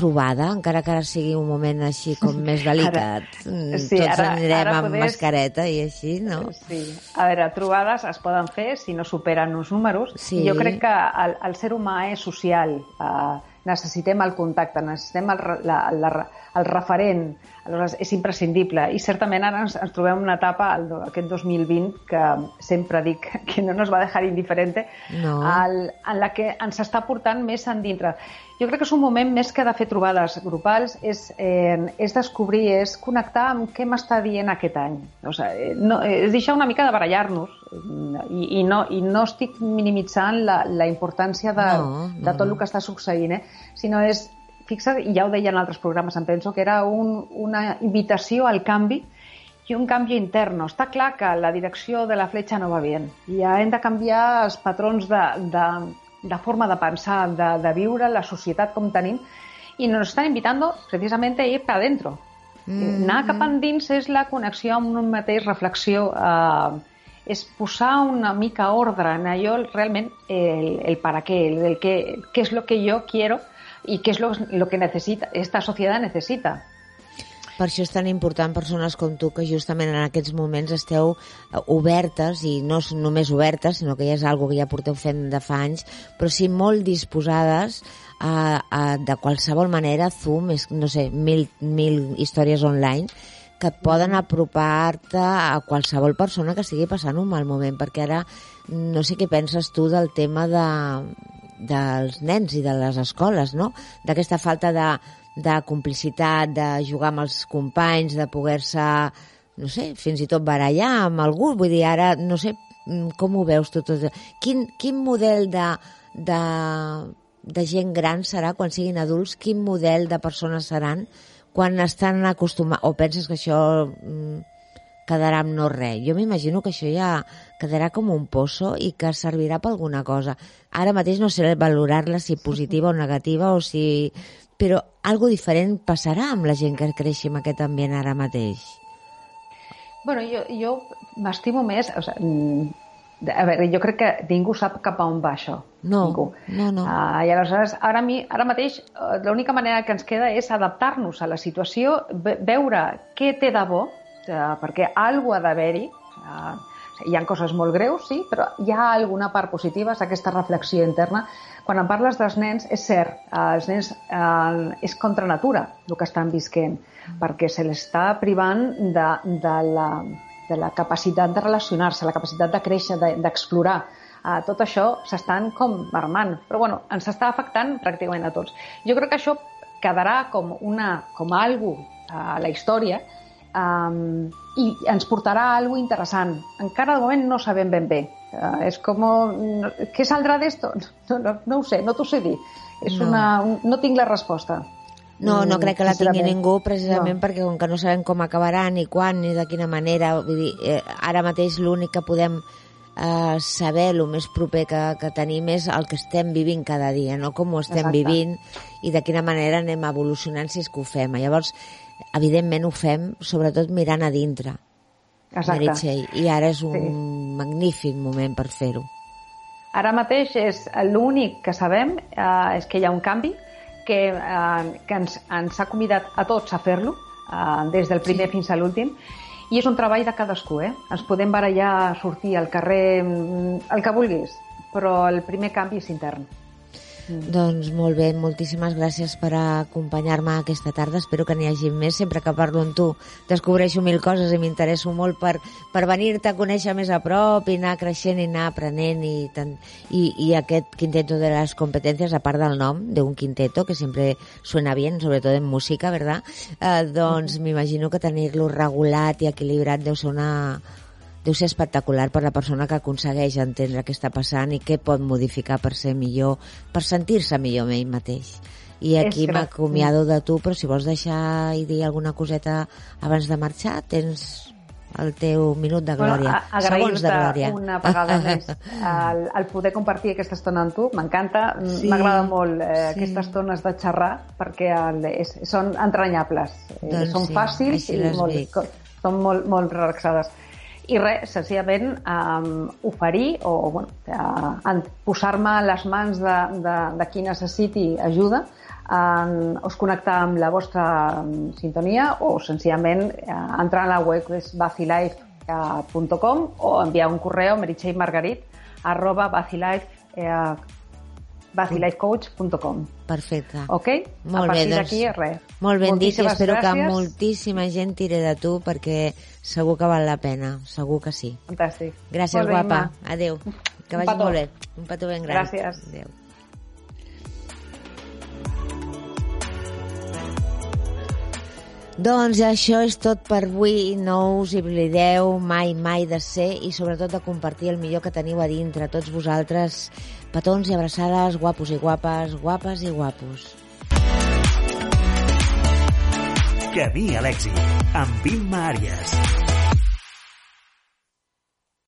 [0.00, 3.28] trobada, encara que ara sigui un moment així com més delicat?
[3.44, 6.40] Mm, sí, Tots ara- anirem ara amb podés- mascareta i així, no?
[6.66, 6.80] Sí.
[7.20, 10.12] A veure, trobades es poden fer si no superen uns números.
[10.16, 10.40] Sí.
[10.42, 10.96] I jo crec que
[11.26, 12.78] el, el ser humà és social.
[12.98, 13.38] Uh,
[13.70, 16.10] necessitem el contacte, necessitem el, la, la,
[16.58, 17.30] el referent.
[17.60, 18.86] Aleshores, és imprescindible.
[18.96, 22.22] I certament ara ens, ens trobem en una etapa, el, aquest 2020, que
[22.64, 24.86] sempre dic que no nos va deixar indiferente,
[25.20, 25.40] No.
[25.44, 28.14] el, en la que ens està portant més endintre.
[28.60, 32.16] Jo crec que és un moment més que de fer trobades grupals, és, eh, és
[32.16, 34.98] descobrir, és connectar amb què m'està dient aquest any.
[35.24, 39.22] O sigui, no, és deixar una mica de barallar-nos eh, i, i, no, i no
[39.28, 43.42] estic minimitzant la, la importància de, No, no, de tot el que està succeint, eh?
[43.78, 44.24] sinó és,
[44.70, 48.46] fixa't, i ja ho deia en altres programes, em penso, que era un, una invitació
[48.50, 49.00] al canvi
[49.70, 50.64] i un canvi intern.
[50.66, 52.96] Està clar que la direcció de la fletxa no va bé.
[53.28, 55.66] Ja hem de canviar els patrons de, de,
[56.22, 59.20] de forma de pensar, de, de viure, la societat com tenim,
[59.78, 62.18] i nos estan invitando precisamente a ir para adentro.
[62.66, 63.04] Mm.
[63.04, 68.72] Anar cap endins és la connexió amb un mateix, reflexió, eh, és posar una mica
[68.72, 72.82] ordre en allò realment el, el para qué, el, el qué, qué es lo que
[72.82, 73.40] yo quiero
[73.84, 76.64] y qué es lo, que necesita, esta sociedad necesita.
[77.60, 81.60] Per això és tan important persones com tu que justament en aquests moments esteu eh,
[81.68, 85.42] obertes i no només obertes, sinó que ja és algo que ja porteu fent de
[85.44, 85.84] fa anys,
[86.16, 87.82] però sí molt disposades
[88.16, 93.12] a, a de qualsevol manera, Zoom, és, no sé, mil, mil històries online
[93.60, 98.22] que et poden apropar-te a qualsevol persona que estigui passant un mal moment, perquè ara
[98.72, 100.66] no sé què penses tu del tema de,
[101.68, 103.70] dels nens i de les escoles, no?
[104.08, 104.88] D'aquesta falta de,
[105.36, 108.88] de complicitat, de jugar amb els companys, de poder-se,
[109.60, 111.54] no sé, fins i tot barallar amb algú.
[111.58, 112.54] Vull dir, ara, no sé,
[112.86, 114.08] mm, com ho veus tu tot?
[114.42, 115.66] Quin, quin model de,
[116.14, 116.40] de,
[117.44, 119.36] de gent gran serà quan siguin adults?
[119.36, 121.06] Quin model de persones seran
[121.52, 122.84] quan estan acostumats...
[122.86, 123.58] O penses que això
[123.90, 124.40] mm,
[125.08, 126.00] quedarà amb no res?
[126.06, 127.10] Jo m'imagino que això ja
[127.60, 130.36] quedarà com un pozo i que servirà per alguna cosa.
[130.70, 134.12] Ara mateix no sé valorar-la si positiva o negativa o si...
[134.60, 134.76] Però
[135.08, 138.60] algo diferent passarà amb la gent que creixi en aquest ambient ara mateix.
[140.04, 140.74] Bueno, jo, jo
[141.16, 141.88] m'estimo més...
[141.96, 142.68] O sigui,
[143.28, 145.58] a veure, jo crec que ningú sap cap a on va això.
[145.82, 146.30] No, ningú.
[146.48, 146.84] no, no.
[146.84, 151.20] Uh, I aleshores, ara, mi, ara mateix, uh, l'única manera que ens queda és adaptar-nos
[151.20, 152.82] a la situació, ve veure
[153.18, 155.86] què té de bo, uh, perquè alguna ha d'haver-hi.
[156.20, 156.56] Uh,
[157.08, 160.84] hi ha coses molt greus, sí, però hi ha alguna part positiva, és aquesta reflexió
[160.84, 161.24] interna.
[161.64, 166.08] Quan em parles dels nens, és cert, els nens uh, és contra natura el que
[166.08, 166.76] estan visquent,
[167.20, 168.66] perquè se l'està privant
[168.96, 169.08] de,
[169.44, 169.88] de la
[170.50, 173.78] de la capacitat de relacionar-se, la capacitat de créixer, d'explorar.
[173.86, 178.52] De, uh, tot això s'estan com marmant, però bueno, ens està afectant pràcticament a tots.
[178.84, 179.36] Jo crec que això
[179.80, 181.76] quedarà com, una, com algo
[182.12, 182.98] a la història
[183.56, 184.28] um,
[184.60, 186.34] i ens portarà a algo interessant.
[186.60, 188.02] Encara de moment no sabem ben bé.
[188.32, 189.00] Uh, és com...
[189.00, 190.74] No, què saldrà d'esto?
[191.10, 192.36] No, no, no ho sé, no t'ho sé dir.
[192.86, 193.08] És No.
[193.08, 194.60] una, un, no tinc la resposta.
[195.20, 197.20] No, no crec que la tingui ningú precisament No.
[197.20, 200.54] perquè com que no sabem com acabarà, ni quan, ni de quina manera, vull dir,
[200.64, 202.38] eh, ara mateix l'únic que podem
[202.96, 207.18] eh, saber, el més proper que, que tenim és el que estem vivint cada dia,
[207.20, 207.98] no com ho estem Exacte.
[207.98, 208.38] vivint
[208.82, 211.12] i de quina manera anem evolucionant si és que ho fem.
[211.20, 211.52] Llavors,
[212.16, 214.56] evidentment ho fem sobretot mirant a dintre,
[215.30, 215.60] Exacte.
[215.60, 216.88] Meritxell, i ara és un Sí.
[217.38, 218.82] magnífic moment per fer-ho.
[219.72, 223.34] Ara mateix és l'únic que sabem eh, és que hi ha un canvi
[223.90, 226.94] que, eh, que ens, ens ha convidat a tots a fer-lo,
[227.26, 228.36] eh, des del primer sí.
[228.36, 228.94] fins a l'últim,
[229.50, 230.70] i és un treball de cadascú, eh?
[230.94, 234.36] Ens podem barallar, sortir al carrer, mm, el que vulguis,
[234.70, 236.28] però el primer canvi és intern.
[237.10, 241.00] Doncs molt bé, moltíssimes gràcies per acompanyar-me aquesta tarda.
[241.00, 241.96] Espero que n'hi hagi més.
[241.98, 242.86] Sempre que parlo amb tu
[243.26, 245.32] descobreixo mil coses i m'interesso molt per,
[245.72, 249.56] per venir-te a conèixer més a prop i anar creixent i anar aprenent i, tant,
[249.90, 254.12] i, i aquest quinteto de les competències, a part del nom d'un quinteto, que sempre
[254.44, 256.22] suena bien, sobretot en música, ¿verdad?
[256.60, 260.30] Eh, doncs m'imagino que tenir-lo regulat i equilibrat deu ser una,
[261.24, 265.00] deu ser espectacular per la persona que aconsegueix entendre què està passant i què pot
[265.04, 266.38] modificar per ser millor,
[266.72, 268.38] per sentir-se millor amb ell mateix.
[268.80, 272.62] I aquí m'acomiado de tu, però si vols deixar i dir alguna coseta
[273.04, 274.54] abans de marxar, tens
[274.98, 276.38] el teu minut de glòria.
[276.50, 277.50] a- Segons de glòria.
[277.54, 280.88] una vegada més el, el poder compartir aquesta estona amb tu.
[280.96, 282.96] M'encanta, Sí, m'agrada molt eh, sí.
[282.96, 288.00] aquestes estones de xerrar perquè el, és, són entranyables, eh, Doncs són sí, fàcils i
[288.16, 288.56] molt,
[289.04, 290.32] són molt, molt relaxades.
[290.90, 297.08] I res, senzillament um, oferir o bueno, uh, posar-me a les mans de, de, de
[297.12, 298.44] qui necessiti ajuda
[298.90, 300.84] um, us connectar amb la vostra
[301.22, 307.18] um, sintonia o senzillament uh, entrar a la web que és bacilife.com o enviar un
[307.22, 308.50] correu a meritxellmargarit
[308.82, 309.86] arroba bacilife,
[310.16, 310.54] eh,
[311.52, 313.58] bacilifecoach.com Perfecte.
[313.68, 313.88] ok?
[314.24, 315.40] Molt a partir doncs, d'aquí res.
[315.60, 316.92] Molt ben dit i espero que gràcies.
[316.92, 319.12] moltíssima gent tiri de tu perquè
[319.42, 321.34] segur que val la pena, segur que sí.
[321.48, 321.94] Fantàstic.
[322.12, 322.80] Gràcies, Molt bé, guapa.
[322.90, 323.12] Imma.
[323.16, 323.38] Adéu.
[323.88, 324.48] Que vagi molt bé.
[324.78, 325.40] Un petó ben gran.
[325.40, 325.84] Gràcies.
[325.88, 326.10] Adéu.
[332.00, 333.94] Doncs això és tot per avui.
[334.00, 338.40] No us oblideu mai, mai de ser i sobretot de compartir el millor que teniu
[338.40, 339.90] a dintre, tots vosaltres.
[340.32, 343.50] Petons i abraçades, guapos i guapes, guapes i guapos.
[346.70, 347.58] Camí a l'èxit,
[347.98, 349.49] amb Imma Àries.